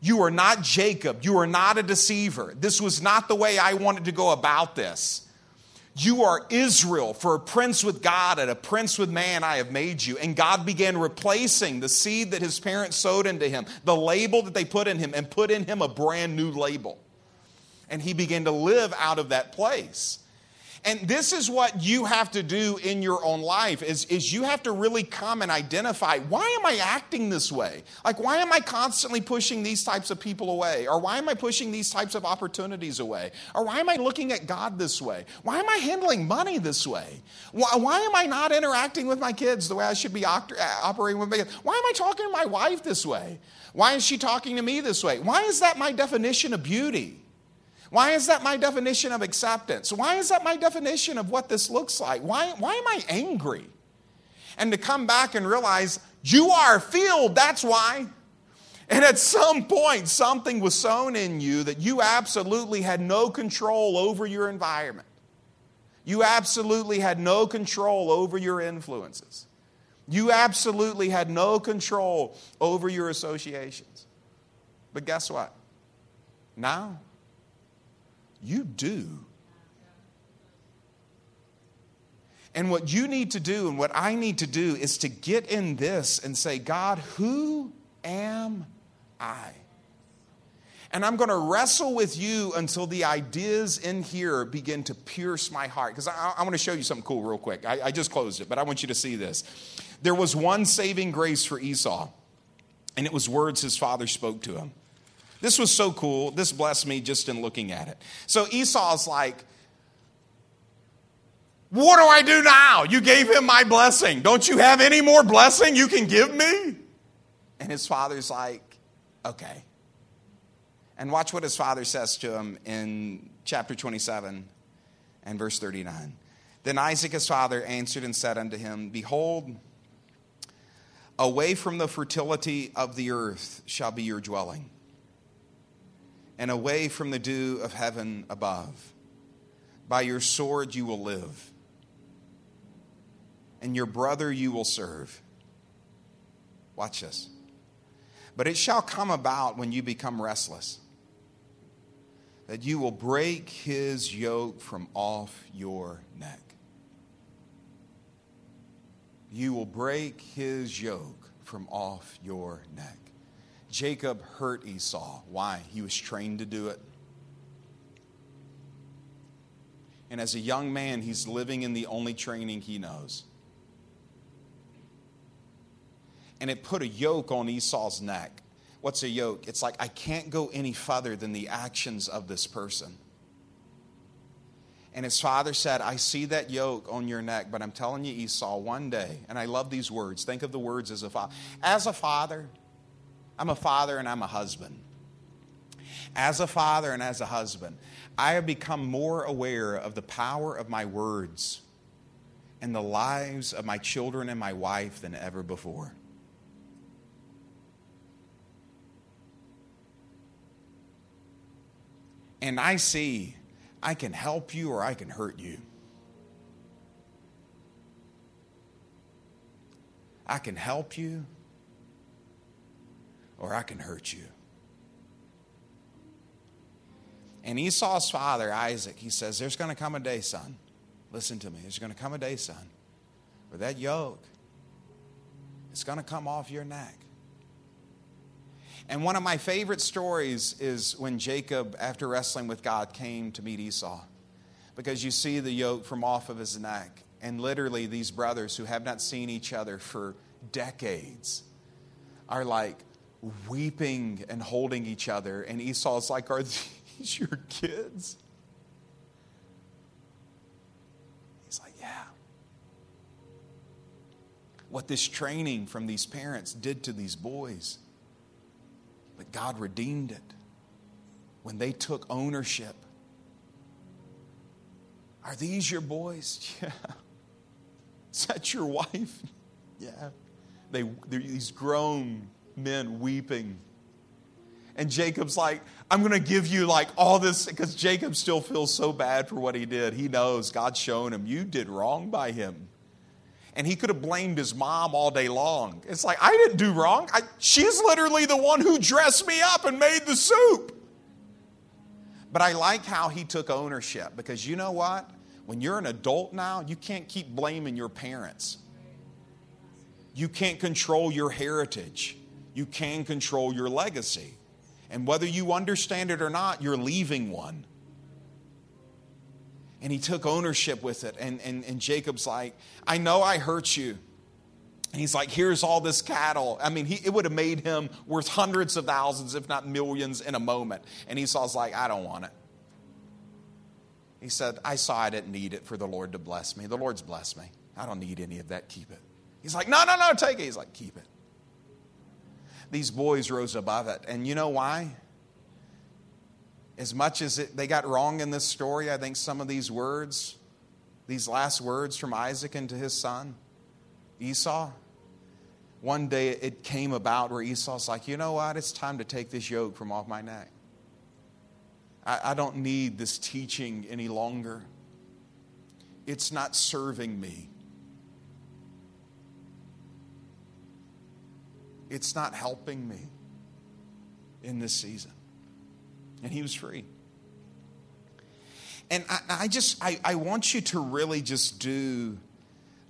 You 0.00 0.22
are 0.22 0.30
not 0.30 0.62
Jacob. 0.62 1.24
You 1.24 1.38
are 1.38 1.46
not 1.48 1.76
a 1.76 1.82
deceiver. 1.82 2.54
This 2.56 2.80
was 2.80 3.02
not 3.02 3.26
the 3.26 3.34
way 3.34 3.58
I 3.58 3.74
wanted 3.74 4.04
to 4.04 4.12
go 4.12 4.30
about 4.30 4.76
this. 4.76 5.26
You 5.96 6.22
are 6.22 6.46
Israel, 6.50 7.14
for 7.14 7.34
a 7.34 7.40
prince 7.40 7.82
with 7.82 8.00
God 8.00 8.38
and 8.38 8.48
a 8.48 8.54
prince 8.54 8.96
with 8.96 9.10
man 9.10 9.42
I 9.42 9.56
have 9.56 9.72
made 9.72 10.06
you. 10.06 10.16
And 10.18 10.36
God 10.36 10.64
began 10.64 10.96
replacing 10.96 11.80
the 11.80 11.88
seed 11.88 12.30
that 12.30 12.42
his 12.42 12.60
parents 12.60 12.96
sowed 12.96 13.26
into 13.26 13.48
him, 13.48 13.66
the 13.84 13.96
label 13.96 14.42
that 14.42 14.54
they 14.54 14.64
put 14.64 14.86
in 14.86 14.98
him, 15.00 15.14
and 15.16 15.28
put 15.28 15.50
in 15.50 15.64
him 15.64 15.82
a 15.82 15.88
brand 15.88 16.36
new 16.36 16.52
label 16.52 17.00
and 17.92 18.02
he 18.02 18.14
began 18.14 18.46
to 18.46 18.50
live 18.50 18.92
out 18.98 19.20
of 19.20 19.28
that 19.28 19.52
place. 19.52 20.18
And 20.84 20.98
this 21.06 21.32
is 21.32 21.48
what 21.48 21.80
you 21.80 22.06
have 22.06 22.32
to 22.32 22.42
do 22.42 22.76
in 22.82 23.02
your 23.02 23.24
own 23.24 23.40
life 23.40 23.84
is, 23.84 24.04
is 24.06 24.32
you 24.32 24.42
have 24.42 24.64
to 24.64 24.72
really 24.72 25.04
come 25.04 25.40
and 25.40 25.48
identify 25.48 26.18
why 26.18 26.42
am 26.58 26.66
I 26.66 26.80
acting 26.82 27.30
this 27.30 27.52
way? 27.52 27.84
Like 28.04 28.18
why 28.18 28.38
am 28.38 28.52
I 28.52 28.58
constantly 28.58 29.20
pushing 29.20 29.62
these 29.62 29.84
types 29.84 30.10
of 30.10 30.18
people 30.18 30.50
away? 30.50 30.88
Or 30.88 30.98
why 30.98 31.18
am 31.18 31.28
I 31.28 31.34
pushing 31.34 31.70
these 31.70 31.88
types 31.90 32.16
of 32.16 32.24
opportunities 32.24 32.98
away? 32.98 33.30
Or 33.54 33.64
why 33.64 33.78
am 33.78 33.88
I 33.88 33.94
looking 33.94 34.32
at 34.32 34.48
God 34.48 34.76
this 34.76 35.00
way? 35.00 35.24
Why 35.44 35.60
am 35.60 35.68
I 35.68 35.76
handling 35.76 36.26
money 36.26 36.58
this 36.58 36.84
way? 36.84 37.22
Why, 37.52 37.76
why 37.76 38.00
am 38.00 38.16
I 38.16 38.24
not 38.24 38.50
interacting 38.50 39.06
with 39.06 39.20
my 39.20 39.32
kids 39.32 39.68
the 39.68 39.76
way 39.76 39.84
I 39.84 39.92
should 39.92 40.12
be 40.12 40.24
uh, 40.24 40.40
operating 40.82 41.20
with 41.20 41.28
my 41.28 41.36
kids? 41.36 41.54
Why 41.62 41.74
am 41.74 41.84
I 41.84 41.92
talking 41.94 42.26
to 42.26 42.32
my 42.32 42.46
wife 42.46 42.82
this 42.82 43.06
way? 43.06 43.38
Why 43.72 43.94
is 43.94 44.04
she 44.04 44.18
talking 44.18 44.56
to 44.56 44.62
me 44.62 44.80
this 44.80 45.04
way? 45.04 45.20
Why 45.20 45.42
is 45.42 45.60
that 45.60 45.78
my 45.78 45.92
definition 45.92 46.54
of 46.54 46.64
beauty? 46.64 47.21
Why 47.92 48.12
is 48.12 48.26
that 48.28 48.42
my 48.42 48.56
definition 48.56 49.12
of 49.12 49.20
acceptance? 49.20 49.92
Why 49.92 50.16
is 50.16 50.30
that 50.30 50.42
my 50.42 50.56
definition 50.56 51.18
of 51.18 51.28
what 51.28 51.50
this 51.50 51.68
looks 51.68 52.00
like? 52.00 52.22
Why, 52.22 52.54
why 52.58 52.72
am 52.72 52.86
I 52.86 53.04
angry? 53.06 53.66
And 54.56 54.72
to 54.72 54.78
come 54.78 55.06
back 55.06 55.34
and 55.34 55.46
realize 55.46 56.00
you 56.22 56.48
are 56.48 56.80
filled, 56.80 57.34
that's 57.34 57.62
why. 57.62 58.06
And 58.88 59.04
at 59.04 59.18
some 59.18 59.66
point, 59.66 60.08
something 60.08 60.58
was 60.58 60.74
sown 60.74 61.16
in 61.16 61.42
you 61.42 61.64
that 61.64 61.80
you 61.80 62.00
absolutely 62.00 62.80
had 62.80 62.98
no 63.02 63.28
control 63.28 63.98
over 63.98 64.24
your 64.24 64.48
environment. 64.48 65.06
You 66.06 66.22
absolutely 66.22 66.98
had 66.98 67.20
no 67.20 67.46
control 67.46 68.10
over 68.10 68.38
your 68.38 68.62
influences. 68.62 69.46
You 70.08 70.32
absolutely 70.32 71.10
had 71.10 71.28
no 71.28 71.60
control 71.60 72.38
over 72.58 72.88
your 72.88 73.10
associations. 73.10 74.06
But 74.94 75.04
guess 75.04 75.30
what? 75.30 75.54
Now, 76.56 76.98
you 78.42 78.64
do. 78.64 79.24
And 82.54 82.70
what 82.70 82.92
you 82.92 83.08
need 83.08 83.30
to 83.32 83.40
do 83.40 83.68
and 83.68 83.78
what 83.78 83.92
I 83.94 84.14
need 84.14 84.38
to 84.38 84.46
do 84.46 84.76
is 84.76 84.98
to 84.98 85.08
get 85.08 85.50
in 85.50 85.76
this 85.76 86.18
and 86.18 86.36
say, 86.36 86.58
God, 86.58 86.98
who 87.16 87.72
am 88.04 88.66
I? 89.18 89.52
And 90.94 91.06
I'm 91.06 91.16
going 91.16 91.30
to 91.30 91.36
wrestle 91.36 91.94
with 91.94 92.18
you 92.18 92.52
until 92.54 92.86
the 92.86 93.04
ideas 93.04 93.78
in 93.78 94.02
here 94.02 94.44
begin 94.44 94.84
to 94.84 94.94
pierce 94.94 95.50
my 95.50 95.66
heart. 95.66 95.94
Because 95.94 96.06
I, 96.06 96.34
I, 96.36 96.42
want 96.42 96.52
to 96.52 96.58
show 96.58 96.74
you 96.74 96.82
something 96.82 97.04
cool 97.04 97.22
real 97.22 97.38
quick. 97.38 97.64
I, 97.64 97.80
I 97.84 97.90
just 97.90 98.10
closed 98.10 98.42
it, 98.42 98.48
but 98.50 98.58
I 98.58 98.62
want 98.62 98.82
you 98.82 98.88
to 98.88 98.94
see 98.94 99.16
this. 99.16 99.44
There 100.02 100.14
was 100.14 100.36
one 100.36 100.66
saving 100.66 101.12
grace 101.12 101.46
for 101.46 101.58
Esau, 101.58 102.10
and 102.94 103.06
it 103.06 103.12
was 103.12 103.26
words 103.26 103.62
his 103.62 103.78
father 103.78 104.06
spoke 104.06 104.42
to 104.42 104.56
him. 104.56 104.72
This 105.42 105.58
was 105.58 105.72
so 105.72 105.92
cool. 105.92 106.30
This 106.30 106.52
blessed 106.52 106.86
me 106.86 107.00
just 107.00 107.28
in 107.28 107.42
looking 107.42 107.72
at 107.72 107.88
it. 107.88 107.98
So 108.28 108.46
Esau's 108.52 109.08
like, 109.08 109.44
What 111.70 111.96
do 111.96 112.04
I 112.04 112.22
do 112.22 112.42
now? 112.44 112.84
You 112.84 113.00
gave 113.00 113.28
him 113.28 113.44
my 113.44 113.64
blessing. 113.64 114.22
Don't 114.22 114.48
you 114.48 114.58
have 114.58 114.80
any 114.80 115.00
more 115.00 115.24
blessing 115.24 115.74
you 115.74 115.88
can 115.88 116.06
give 116.06 116.32
me? 116.32 116.76
And 117.58 117.70
his 117.70 117.88
father's 117.88 118.30
like, 118.30 118.62
Okay. 119.26 119.64
And 120.96 121.10
watch 121.10 121.32
what 121.32 121.42
his 121.42 121.56
father 121.56 121.84
says 121.84 122.18
to 122.18 122.38
him 122.38 122.56
in 122.64 123.28
chapter 123.44 123.74
27 123.74 124.44
and 125.24 125.38
verse 125.40 125.58
39. 125.58 126.16
Then 126.62 126.78
Isaac 126.78 127.10
his 127.10 127.26
father 127.26 127.64
answered 127.64 128.04
and 128.04 128.14
said 128.14 128.38
unto 128.38 128.56
him, 128.56 128.90
Behold, 128.90 129.56
away 131.18 131.56
from 131.56 131.78
the 131.78 131.88
fertility 131.88 132.70
of 132.76 132.94
the 132.94 133.10
earth 133.10 133.62
shall 133.66 133.90
be 133.90 134.04
your 134.04 134.20
dwelling 134.20 134.70
and 136.38 136.50
away 136.50 136.88
from 136.88 137.10
the 137.10 137.18
dew 137.18 137.60
of 137.62 137.74
heaven 137.74 138.24
above. 138.28 138.92
By 139.88 140.02
your 140.02 140.20
sword 140.20 140.74
you 140.74 140.86
will 140.86 141.02
live, 141.02 141.50
and 143.60 143.76
your 143.76 143.86
brother 143.86 144.32
you 144.32 144.52
will 144.52 144.64
serve. 144.64 145.20
Watch 146.76 147.02
this. 147.02 147.28
But 148.36 148.48
it 148.48 148.56
shall 148.56 148.80
come 148.80 149.10
about 149.10 149.58
when 149.58 149.72
you 149.72 149.82
become 149.82 150.20
restless 150.20 150.78
that 152.46 152.64
you 152.64 152.78
will 152.78 152.90
break 152.90 153.48
his 153.48 154.14
yoke 154.14 154.60
from 154.60 154.88
off 154.94 155.44
your 155.54 156.02
neck. 156.18 156.40
You 159.30 159.54
will 159.54 159.66
break 159.66 160.20
his 160.20 160.82
yoke 160.82 161.30
from 161.44 161.66
off 161.70 162.18
your 162.22 162.62
neck. 162.76 162.98
Jacob 163.72 164.22
hurt 164.36 164.66
Esau. 164.66 165.22
Why? 165.30 165.62
He 165.70 165.80
was 165.80 165.96
trained 165.96 166.40
to 166.40 166.44
do 166.44 166.68
it. 166.68 166.78
And 170.10 170.20
as 170.20 170.34
a 170.34 170.38
young 170.38 170.74
man, 170.74 171.00
he's 171.00 171.26
living 171.26 171.62
in 171.62 171.72
the 171.72 171.86
only 171.86 172.12
training 172.12 172.60
he 172.60 172.78
knows. 172.78 173.24
And 176.38 176.50
it 176.50 176.62
put 176.62 176.82
a 176.82 176.86
yoke 176.86 177.32
on 177.32 177.48
Esau's 177.48 178.02
neck. 178.02 178.42
What's 178.82 179.02
a 179.04 179.08
yoke? 179.08 179.48
It's 179.48 179.62
like, 179.62 179.76
I 179.80 179.88
can't 179.88 180.28
go 180.28 180.50
any 180.52 180.74
further 180.74 181.16
than 181.16 181.32
the 181.32 181.48
actions 181.48 182.08
of 182.08 182.28
this 182.28 182.46
person. 182.46 182.98
And 184.92 185.04
his 185.06 185.18
father 185.18 185.54
said, 185.54 185.80
I 185.80 185.96
see 185.96 186.26
that 186.26 186.50
yoke 186.50 186.88
on 186.90 187.08
your 187.08 187.22
neck, 187.22 187.46
but 187.50 187.62
I'm 187.62 187.72
telling 187.72 188.04
you, 188.04 188.12
Esau, 188.12 188.58
one 188.58 188.90
day, 188.90 189.20
and 189.30 189.38
I 189.38 189.46
love 189.46 189.70
these 189.70 189.90
words. 189.90 190.24
Think 190.24 190.42
of 190.42 190.52
the 190.52 190.58
words 190.58 190.90
as 190.90 191.02
a 191.02 191.08
father. 191.08 191.32
As 191.62 191.86
a 191.86 191.94
father, 191.94 192.48
I'm 193.42 193.50
a 193.50 193.56
father 193.56 193.98
and 193.98 194.08
I'm 194.08 194.22
a 194.22 194.28
husband. 194.28 194.78
As 196.14 196.38
a 196.38 196.46
father 196.46 196.92
and 196.92 197.02
as 197.02 197.20
a 197.20 197.26
husband, 197.26 197.76
I 198.16 198.34
have 198.34 198.46
become 198.46 198.86
more 198.86 199.24
aware 199.24 199.74
of 199.74 199.96
the 199.96 200.02
power 200.02 200.54
of 200.54 200.68
my 200.68 200.84
words 200.84 201.60
and 202.60 202.72
the 202.72 202.80
lives 202.80 203.52
of 203.52 203.64
my 203.64 203.78
children 203.78 204.28
and 204.28 204.38
my 204.38 204.52
wife 204.52 205.00
than 205.00 205.16
ever 205.16 205.42
before. 205.42 205.92
And 212.40 212.60
I 212.60 212.76
see 212.76 213.34
I 213.82 213.94
can 213.94 214.12
help 214.12 214.54
you 214.54 214.70
or 214.70 214.84
I 214.84 214.94
can 214.94 215.08
hurt 215.08 215.40
you. 215.40 215.58
I 220.28 220.38
can 220.38 220.54
help 220.54 220.96
you 220.96 221.26
or 223.42 223.52
I 223.52 223.62
can 223.62 223.80
hurt 223.80 224.12
you. 224.12 224.22
And 227.44 227.58
Esau's 227.58 228.08
father, 228.08 228.52
Isaac, 228.52 228.96
he 228.96 229.10
says, 229.10 229.38
There's 229.38 229.56
going 229.56 229.68
to 229.68 229.76
come 229.76 229.96
a 229.96 230.00
day, 230.00 230.20
son. 230.20 230.56
Listen 231.10 231.38
to 231.40 231.50
me. 231.50 231.58
There's 231.60 231.80
going 231.80 231.92
to 231.92 231.98
come 231.98 232.14
a 232.14 232.18
day, 232.18 232.36
son, 232.36 232.70
where 233.50 233.58
that 233.58 233.78
yoke 233.78 234.22
is 235.72 235.84
going 235.84 235.98
to 235.98 236.04
come 236.04 236.26
off 236.28 236.50
your 236.50 236.64
neck. 236.64 236.94
And 238.88 239.04
one 239.04 239.16
of 239.16 239.22
my 239.22 239.36
favorite 239.36 239.80
stories 239.80 240.54
is 240.60 240.98
when 240.98 241.18
Jacob, 241.18 241.76
after 241.78 242.06
wrestling 242.08 242.46
with 242.46 242.62
God, 242.62 242.92
came 242.92 243.32
to 243.32 243.42
meet 243.42 243.58
Esau. 243.58 244.00
Because 244.76 245.04
you 245.04 245.10
see 245.10 245.40
the 245.40 245.50
yoke 245.50 245.84
from 245.84 246.04
off 246.04 246.28
of 246.28 246.38
his 246.38 246.58
neck. 246.58 247.02
And 247.20 247.40
literally, 247.40 247.86
these 247.86 248.10
brothers 248.10 248.56
who 248.56 248.64
have 248.64 248.84
not 248.84 249.02
seen 249.02 249.28
each 249.28 249.52
other 249.52 249.78
for 249.78 250.14
decades 250.52 251.42
are 252.28 252.44
like, 252.44 252.78
weeping 253.48 254.24
and 254.28 254.42
holding 254.42 254.84
each 254.84 255.08
other. 255.08 255.42
And 255.42 255.60
Esau's 255.60 256.10
like, 256.10 256.30
Are 256.30 256.42
these 256.98 257.18
your 257.18 257.40
kids? 257.48 258.16
He's 261.46 261.60
like, 261.60 261.72
Yeah. 261.80 262.04
What 264.68 264.88
this 264.88 265.06
training 265.06 265.66
from 265.66 265.86
these 265.86 266.06
parents 266.06 266.52
did 266.52 266.82
to 266.84 266.92
these 266.92 267.14
boys, 267.14 267.78
but 269.16 269.30
God 269.30 269.58
redeemed 269.58 270.12
it 270.12 270.34
when 271.42 271.58
they 271.58 271.72
took 271.72 272.06
ownership. 272.10 272.74
Are 275.24 275.36
these 275.36 275.70
your 275.70 275.80
boys? 275.80 276.54
Yeah. 276.62 276.70
Is 278.12 278.26
that 278.26 278.52
your 278.52 278.66
wife? 278.66 279.22
Yeah. 279.80 280.10
They, 280.70 280.88
these 281.08 281.50
grown 281.50 282.28
men 282.56 283.00
weeping. 283.00 283.58
And 284.76 284.90
Jacob's 284.90 285.36
like, 285.36 285.60
I'm 285.90 286.00
going 286.00 286.12
to 286.12 286.20
give 286.20 286.46
you 286.46 286.66
like 286.66 286.88
all 286.96 287.18
this 287.18 287.46
because 287.46 287.74
Jacob 287.74 288.16
still 288.16 288.40
feels 288.40 288.72
so 288.72 288.92
bad 288.92 289.28
for 289.28 289.34
what 289.36 289.54
he 289.54 289.66
did. 289.66 289.92
He 289.92 290.08
knows 290.08 290.50
God's 290.50 290.78
shown 290.78 291.12
him, 291.12 291.26
you 291.26 291.44
did 291.44 291.68
wrong 291.68 292.10
by 292.10 292.32
him. 292.32 292.68
And 293.54 293.66
he 293.66 293.76
could 293.76 293.90
have 293.90 294.00
blamed 294.00 294.38
his 294.38 294.54
mom 294.54 294.94
all 294.94 295.10
day 295.10 295.28
long. 295.28 295.82
It's 295.86 296.04
like, 296.04 296.16
I 296.22 296.30
didn't 296.30 296.56
do 296.56 296.72
wrong. 296.72 297.10
I, 297.12 297.20
she's 297.36 297.78
literally 297.82 298.24
the 298.24 298.36
one 298.36 298.62
who 298.62 298.78
dressed 298.78 299.26
me 299.26 299.42
up 299.42 299.66
and 299.66 299.78
made 299.78 300.06
the 300.06 300.16
soup. 300.16 300.74
But 302.32 302.40
I 302.40 302.52
like 302.52 302.86
how 302.86 303.10
he 303.10 303.24
took 303.24 303.50
ownership 303.50 304.16
because 304.16 304.46
you 304.46 304.56
know 304.56 304.72
what? 304.72 305.10
When 305.44 305.60
you're 305.60 305.76
an 305.76 305.84
adult 305.84 306.32
now, 306.32 306.64
you 306.66 306.76
can't 306.76 307.06
keep 307.06 307.28
blaming 307.28 307.76
your 307.76 307.90
parents. 307.90 308.56
You 310.14 310.30
can't 310.30 310.58
control 310.58 311.12
your 311.12 311.28
heritage 311.28 312.16
you 312.54 312.66
can 312.66 313.04
control 313.04 313.52
your 313.52 313.68
legacy. 313.68 314.34
And 314.90 315.06
whether 315.06 315.26
you 315.26 315.52
understand 315.52 316.10
it 316.10 316.20
or 316.20 316.30
not, 316.30 316.62
you're 316.62 316.76
leaving 316.76 317.30
one. 317.30 317.64
And 319.80 319.90
he 319.90 319.98
took 319.98 320.26
ownership 320.26 320.82
with 320.82 321.04
it. 321.04 321.16
And, 321.18 321.40
and, 321.40 321.64
and 321.64 321.80
Jacob's 321.80 322.26
like, 322.26 322.54
I 322.86 322.98
know 322.98 323.22
I 323.22 323.38
hurt 323.38 323.76
you. 323.76 323.98
And 324.92 325.00
he's 325.00 325.14
like, 325.14 325.30
here's 325.30 325.62
all 325.62 325.80
this 325.80 326.02
cattle. 326.02 326.58
I 326.62 326.68
mean, 326.68 326.84
he, 326.84 326.96
it 327.06 327.12
would 327.12 327.24
have 327.24 327.32
made 327.32 327.60
him 327.60 327.88
worth 328.06 328.28
hundreds 328.28 328.76
of 328.76 328.84
thousands, 328.84 329.34
if 329.34 329.48
not 329.48 329.66
millions, 329.66 330.20
in 330.20 330.34
a 330.34 330.40
moment. 330.40 330.84
And 331.08 331.18
Esau's 331.18 331.54
like, 331.54 331.74
I 331.74 331.88
don't 331.88 332.04
want 332.04 332.26
it. 332.26 332.30
He 334.20 334.28
said, 334.28 334.58
I 334.64 334.76
saw 334.76 334.98
I 334.98 335.10
didn't 335.10 335.32
need 335.32 335.54
it 335.54 335.64
for 335.64 335.76
the 335.76 335.86
Lord 335.88 336.12
to 336.12 336.18
bless 336.18 336.56
me. 336.56 336.66
The 336.66 336.76
Lord's 336.76 337.02
blessed 337.02 337.38
me. 337.38 337.44
I 337.76 337.86
don't 337.86 337.98
need 337.98 338.20
any 338.20 338.38
of 338.38 338.48
that. 338.48 338.68
Keep 338.68 338.92
it. 338.92 339.00
He's 339.40 339.54
like, 339.54 339.66
no, 339.66 339.82
no, 339.84 339.96
no, 339.96 340.12
take 340.14 340.38
it. 340.38 340.44
He's 340.44 340.56
like, 340.56 340.74
keep 340.74 340.96
it. 340.96 341.06
These 342.72 342.90
boys 342.90 343.30
rose 343.30 343.54
above 343.54 343.86
it. 343.86 344.00
And 344.08 344.26
you 344.26 344.34
know 344.34 344.48
why? 344.48 344.96
As 346.78 346.94
much 346.94 347.20
as 347.20 347.38
it, 347.38 347.54
they 347.54 347.66
got 347.66 347.86
wrong 347.86 348.20
in 348.20 348.30
this 348.30 348.44
story, 348.44 348.90
I 348.90 348.96
think 348.96 349.16
some 349.16 349.42
of 349.42 349.46
these 349.46 349.70
words, 349.70 350.36
these 351.06 351.28
last 351.28 351.60
words 351.60 351.98
from 351.98 352.14
Isaac 352.14 352.56
into 352.56 352.74
his 352.74 352.94
son, 352.94 353.34
Esau, 354.18 354.70
one 355.82 356.08
day 356.08 356.30
it 356.30 356.62
came 356.62 356.92
about 356.92 357.30
where 357.30 357.42
Esau's 357.42 357.88
like, 357.88 358.08
you 358.08 358.16
know 358.16 358.32
what? 358.32 358.56
It's 358.56 358.72
time 358.72 358.98
to 358.98 359.04
take 359.04 359.30
this 359.30 359.50
yoke 359.50 359.76
from 359.76 359.92
off 359.92 360.08
my 360.08 360.22
neck. 360.22 360.48
I, 362.06 362.20
I 362.24 362.34
don't 362.34 362.56
need 362.56 362.96
this 362.96 363.18
teaching 363.18 363.86
any 363.90 364.08
longer. 364.08 364.62
It's 366.06 366.32
not 366.32 366.56
serving 366.56 367.20
me. 367.20 367.50
It's 371.92 372.14
not 372.14 372.34
helping 372.34 372.88
me 372.88 372.96
in 374.42 374.58
this 374.58 374.72
season. 374.72 375.12
And 376.22 376.32
he 376.32 376.40
was 376.40 376.54
free. 376.54 376.86
And 378.90 379.04
I, 379.10 379.18
I 379.28 379.48
just, 379.48 379.76
I, 379.84 380.00
I 380.02 380.14
want 380.14 380.54
you 380.54 380.62
to 380.62 380.80
really 380.80 381.20
just 381.20 381.60
do 381.60 382.16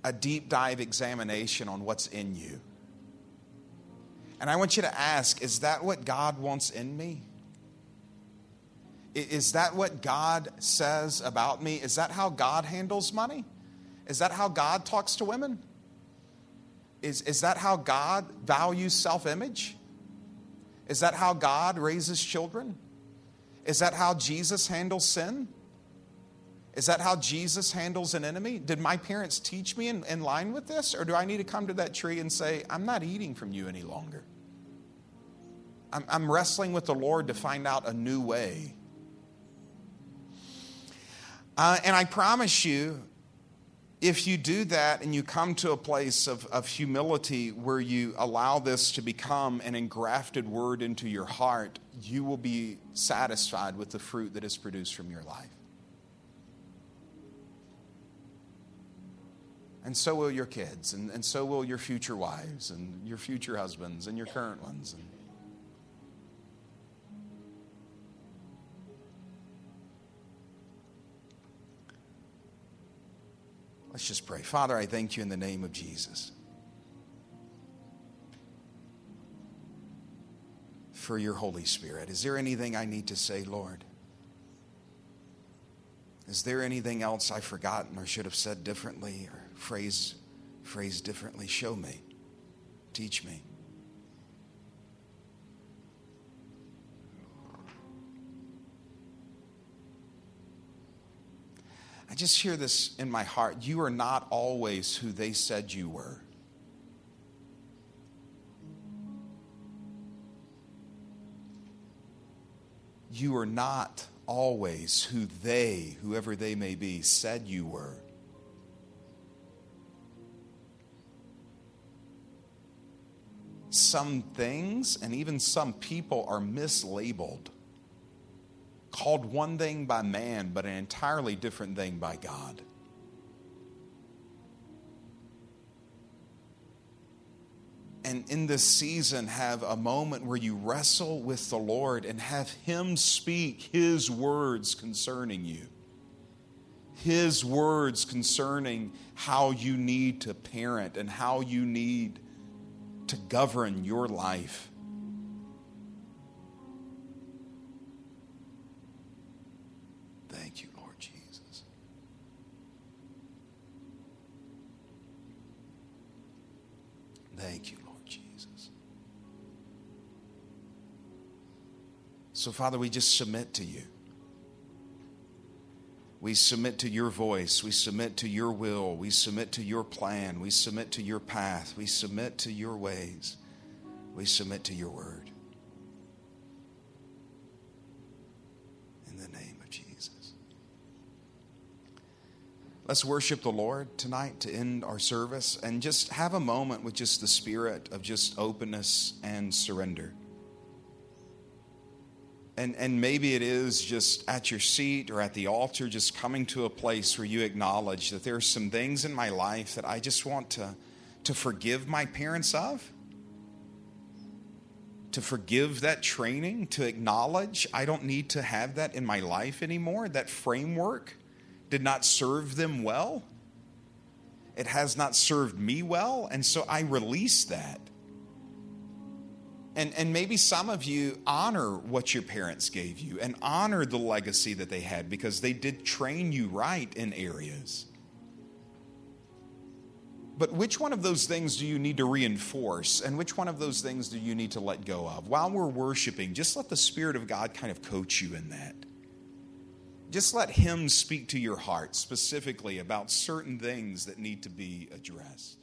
a 0.05 0.13
deep 0.13 0.47
dive 0.47 0.79
examination 0.79 1.67
on 1.67 1.83
what's 1.83 2.07
in 2.07 2.37
you. 2.37 2.61
And 4.39 4.49
I 4.49 4.55
want 4.55 4.77
you 4.77 4.83
to 4.83 4.99
ask 4.99 5.41
is 5.41 5.59
that 5.59 5.83
what 5.83 6.05
God 6.05 6.39
wants 6.39 6.69
in 6.69 6.95
me? 6.95 7.21
Is 9.13 9.51
that 9.51 9.75
what 9.75 10.01
God 10.01 10.47
says 10.59 11.19
about 11.19 11.61
me? 11.61 11.75
Is 11.75 11.95
that 11.95 12.09
how 12.09 12.29
God 12.29 12.63
handles 12.63 13.11
money? 13.11 13.43
Is 14.07 14.19
that 14.19 14.31
how 14.31 14.47
God 14.47 14.85
talks 14.85 15.17
to 15.17 15.25
women? 15.25 15.59
Is, 17.03 17.21
is 17.23 17.41
that 17.41 17.57
how 17.57 17.75
God 17.75 18.25
values 18.45 18.93
self 18.93 19.27
image? 19.27 19.77
Is 20.87 21.01
that 21.01 21.13
how 21.13 21.33
God 21.33 21.77
raises 21.77 22.23
children? 22.23 22.77
Is 23.65 23.79
that 23.79 23.93
how 23.93 24.13
Jesus 24.13 24.67
handles 24.67 25.05
sin? 25.05 25.49
Is 26.75 26.87
that 26.87 27.01
how 27.01 27.17
Jesus 27.17 27.71
handles 27.71 28.15
an 28.15 28.25
enemy? 28.25 28.57
Did 28.57 28.79
my 28.79 28.97
parents 28.97 29.39
teach 29.39 29.77
me 29.77 29.89
in, 29.89 30.03
in 30.05 30.21
line 30.21 30.53
with 30.53 30.65
this? 30.65 30.95
Or 30.95 31.05
do 31.05 31.13
I 31.13 31.25
need 31.25 31.37
to 31.37 31.43
come 31.43 31.67
to 31.67 31.73
that 31.73 31.93
tree 31.93 32.19
and 32.19 32.31
say, 32.31 32.63
I'm 32.69 32.85
not 32.85 33.03
eating 33.03 33.35
from 33.35 33.51
you 33.51 33.67
any 33.67 33.83
longer? 33.83 34.23
I'm, 35.91 36.03
I'm 36.09 36.31
wrestling 36.31 36.73
with 36.73 36.85
the 36.85 36.95
Lord 36.95 37.27
to 37.27 37.33
find 37.33 37.67
out 37.67 37.87
a 37.87 37.93
new 37.93 38.21
way. 38.21 38.73
Uh, 41.55 41.77
and 41.83 41.95
I 41.95 42.05
promise 42.05 42.65
you, 42.65 43.03
if 44.03 44.27
you 44.27 44.37
do 44.37 44.65
that 44.65 45.01
and 45.01 45.15
you 45.15 45.23
come 45.23 45.55
to 45.55 45.71
a 45.71 45.77
place 45.77 46.27
of, 46.27 46.45
of 46.47 46.67
humility 46.67 47.51
where 47.51 47.79
you 47.79 48.13
allow 48.17 48.59
this 48.59 48.91
to 48.91 49.01
become 49.01 49.61
an 49.63 49.75
engrafted 49.75 50.47
word 50.47 50.81
into 50.81 51.07
your 51.07 51.23
heart, 51.23 51.79
you 52.01 52.25
will 52.25 52.37
be 52.37 52.79
satisfied 52.93 53.77
with 53.77 53.91
the 53.91 53.99
fruit 53.99 54.33
that 54.33 54.43
is 54.43 54.57
produced 54.57 54.93
from 54.93 55.09
your 55.09 55.23
life. 55.23 55.47
And 59.85 59.95
so 59.95 60.15
will 60.15 60.31
your 60.31 60.45
kids, 60.45 60.93
and, 60.93 61.09
and 61.09 61.23
so 61.23 61.45
will 61.45 61.63
your 61.63 61.77
future 61.77 62.15
wives, 62.15 62.71
and 62.71 63.07
your 63.07 63.17
future 63.17 63.57
husbands, 63.57 64.07
and 64.07 64.17
your 64.17 64.27
current 64.27 64.61
ones. 64.61 64.93
And 64.93 65.03
Let's 73.93 74.07
just 74.07 74.25
pray. 74.25 74.41
Father, 74.41 74.75
I 74.75 74.87
thank 74.87 75.15
you 75.15 75.23
in 75.23 75.29
the 75.29 75.37
name 75.37 75.63
of 75.63 75.71
Jesus 75.71 76.31
for 80.93 81.17
your 81.19 81.35
Holy 81.35 81.63
Spirit. 81.63 82.09
Is 82.09 82.23
there 82.23 82.37
anything 82.37 82.75
I 82.75 82.85
need 82.85 83.07
to 83.07 83.15
say, 83.15 83.43
Lord? 83.43 83.83
Is 86.27 86.41
there 86.41 86.63
anything 86.63 87.03
else 87.03 87.29
I've 87.29 87.43
forgotten 87.43 87.99
or 87.99 88.07
should 88.07 88.25
have 88.25 88.33
said 88.33 88.63
differently 88.63 89.29
or 89.31 89.39
phrased, 89.53 90.15
phrased 90.63 91.05
differently? 91.05 91.45
Show 91.45 91.75
me. 91.75 92.01
Teach 92.93 93.23
me. 93.23 93.43
I 102.13 102.15
just 102.15 102.39
hear 102.39 102.55
this 102.55 102.95
in 102.99 103.09
my 103.09 103.23
heart. 103.23 103.63
You 103.63 103.81
are 103.81 103.89
not 103.89 104.27
always 104.29 104.95
who 104.95 105.11
they 105.11 105.33
said 105.33 105.73
you 105.73 105.89
were. 105.89 106.21
You 113.11 113.35
are 113.37 113.47
not 113.47 114.05
always 114.27 115.03
who 115.03 115.25
they, 115.41 115.97
whoever 116.03 116.35
they 116.35 116.53
may 116.53 116.75
be, 116.75 117.01
said 117.01 117.47
you 117.47 117.65
were. 117.65 117.95
Some 123.71 124.21
things 124.35 124.99
and 125.01 125.15
even 125.15 125.39
some 125.39 125.73
people 125.73 126.27
are 126.29 126.39
mislabeled 126.39 127.47
called 128.93 129.25
one 129.25 129.57
thing 129.57 129.85
by 129.85 130.03
man, 130.03 130.51
but 130.53 130.65
an 130.65 130.73
entirely 130.73 131.35
different 131.35 131.75
thing 131.75 131.97
by 131.97 132.15
God. 132.15 132.61
And 138.05 138.29
in 138.29 138.47
this 138.47 138.63
season, 138.63 139.27
have 139.27 139.63
a 139.63 139.75
moment 139.75 140.25
where 140.25 140.37
you 140.37 140.55
wrestle 140.55 141.21
with 141.21 141.49
the 141.49 141.57
Lord 141.57 142.05
and 142.05 142.19
have 142.19 142.51
Him 142.51 142.95
speak 142.95 143.69
His 143.71 144.11
words 144.11 144.75
concerning 144.75 145.43
you. 145.43 145.67
His 146.95 147.43
words 147.43 148.05
concerning 148.05 148.93
how 149.15 149.51
you 149.51 149.75
need 149.75 150.21
to 150.21 150.33
parent 150.33 150.97
and 150.97 151.09
how 151.09 151.41
you 151.41 151.65
need 151.65 152.19
to 153.07 153.15
govern 153.15 153.83
your 153.83 154.07
life. 154.07 154.69
Thank 160.33 160.63
you, 160.63 160.69
Lord 160.77 160.97
Jesus. 160.97 161.63
Thank 167.37 167.71
you, 167.71 167.77
Lord 167.85 168.05
Jesus. 168.05 168.71
So, 172.33 172.51
Father, 172.51 172.79
we 172.79 172.89
just 172.89 173.15
submit 173.15 173.53
to 173.55 173.63
you. 173.63 173.83
We 176.19 176.33
submit 176.33 176.79
to 176.79 176.89
your 176.89 177.09
voice. 177.09 177.63
We 177.63 177.71
submit 177.71 178.17
to 178.17 178.29
your 178.29 178.51
will. 178.51 178.95
We 178.95 179.11
submit 179.11 179.51
to 179.53 179.63
your 179.63 179.83
plan. 179.83 180.39
We 180.39 180.49
submit 180.49 180.91
to 180.93 181.03
your 181.03 181.19
path. 181.19 181.73
We 181.77 181.85
submit 181.85 182.39
to 182.39 182.51
your 182.51 182.75
ways. 182.77 183.37
We 184.15 184.25
submit 184.25 184.63
to 184.65 184.73
your 184.73 184.89
word. 184.89 185.29
Let's 192.85 193.05
worship 193.05 193.43
the 193.43 193.51
Lord 193.51 193.97
tonight 193.97 194.41
to 194.41 194.51
end 194.53 194.83
our 194.83 194.99
service 194.99 195.57
and 195.63 195.81
just 195.81 196.09
have 196.09 196.33
a 196.33 196.39
moment 196.39 196.83
with 196.83 196.93
just 196.93 197.21
the 197.21 197.27
spirit 197.27 197.87
of 197.93 198.01
just 198.01 198.37
openness 198.37 199.13
and 199.23 199.55
surrender. 199.55 200.13
And, 202.57 202.75
and 202.75 202.99
maybe 202.99 203.35
it 203.35 203.41
is 203.41 203.81
just 203.81 204.29
at 204.29 204.51
your 204.51 204.59
seat 204.59 205.09
or 205.09 205.21
at 205.21 205.33
the 205.33 205.47
altar, 205.47 205.87
just 205.87 206.17
coming 206.17 206.45
to 206.47 206.65
a 206.65 206.69
place 206.69 207.17
where 207.17 207.25
you 207.25 207.41
acknowledge 207.43 208.09
that 208.09 208.25
there 208.25 208.35
are 208.35 208.41
some 208.41 208.69
things 208.69 209.05
in 209.05 209.13
my 209.13 209.29
life 209.29 209.75
that 209.75 209.87
I 209.87 210.01
just 210.01 210.25
want 210.25 210.49
to, 210.51 210.75
to 211.23 211.33
forgive 211.33 211.87
my 211.87 212.05
parents 212.05 212.53
of, 212.53 212.91
to 215.13 215.21
forgive 215.21 215.81
that 215.81 216.03
training, 216.03 216.67
to 216.67 216.85
acknowledge 216.85 217.65
I 217.73 217.85
don't 217.85 218.03
need 218.03 218.29
to 218.31 218.41
have 218.41 218.75
that 218.75 218.93
in 218.93 219.05
my 219.05 219.21
life 219.21 219.63
anymore, 219.63 220.09
that 220.09 220.29
framework 220.29 221.15
did 221.73 221.81
not 221.81 222.05
serve 222.05 222.55
them 222.55 222.83
well. 222.83 223.23
It 224.55 224.67
has 224.67 224.95
not 224.95 225.15
served 225.15 225.57
me 225.57 225.81
well. 225.81 226.29
And 226.31 226.45
so 226.45 226.65
I 226.69 226.81
release 226.81 227.45
that. 227.45 227.81
And, 229.75 229.91
and 229.95 230.13
maybe 230.13 230.37
some 230.37 230.69
of 230.69 230.83
you 230.83 231.17
honor 231.25 231.75
what 231.75 232.13
your 232.13 232.21
parents 232.21 232.69
gave 232.69 232.99
you 232.99 233.19
and 233.19 233.35
honor 233.41 233.87
the 233.87 233.97
legacy 233.97 234.53
that 234.53 234.69
they 234.69 234.81
had 234.81 235.09
because 235.09 235.41
they 235.41 235.51
did 235.51 235.83
train 235.83 236.31
you 236.31 236.47
right 236.47 236.93
in 236.95 237.11
areas. 237.13 237.87
But 240.37 240.53
which 240.53 240.79
one 240.79 240.93
of 240.93 241.01
those 241.01 241.25
things 241.25 241.57
do 241.57 241.65
you 241.65 241.79
need 241.79 241.97
to 241.97 242.05
reinforce? 242.05 243.01
And 243.01 243.17
which 243.17 243.35
one 243.35 243.47
of 243.47 243.57
those 243.57 243.81
things 243.81 244.09
do 244.09 244.19
you 244.19 244.35
need 244.35 244.51
to 244.51 244.59
let 244.59 244.85
go 244.85 245.07
of? 245.07 245.27
While 245.27 245.49
we're 245.49 245.65
worshiping, 245.65 246.35
just 246.35 246.55
let 246.55 246.69
the 246.69 246.77
Spirit 246.77 247.15
of 247.15 247.25
God 247.25 247.55
kind 247.55 247.71
of 247.71 247.81
coach 247.81 248.21
you 248.21 248.35
in 248.35 248.49
that. 248.49 248.75
Just 250.13 250.35
let 250.35 250.51
Him 250.51 250.89
speak 250.89 251.29
to 251.29 251.39
your 251.39 251.55
heart 251.55 251.95
specifically 251.95 252.77
about 252.77 253.09
certain 253.09 253.57
things 253.57 254.05
that 254.05 254.19
need 254.19 254.43
to 254.43 254.49
be 254.49 254.87
addressed. 254.93 255.57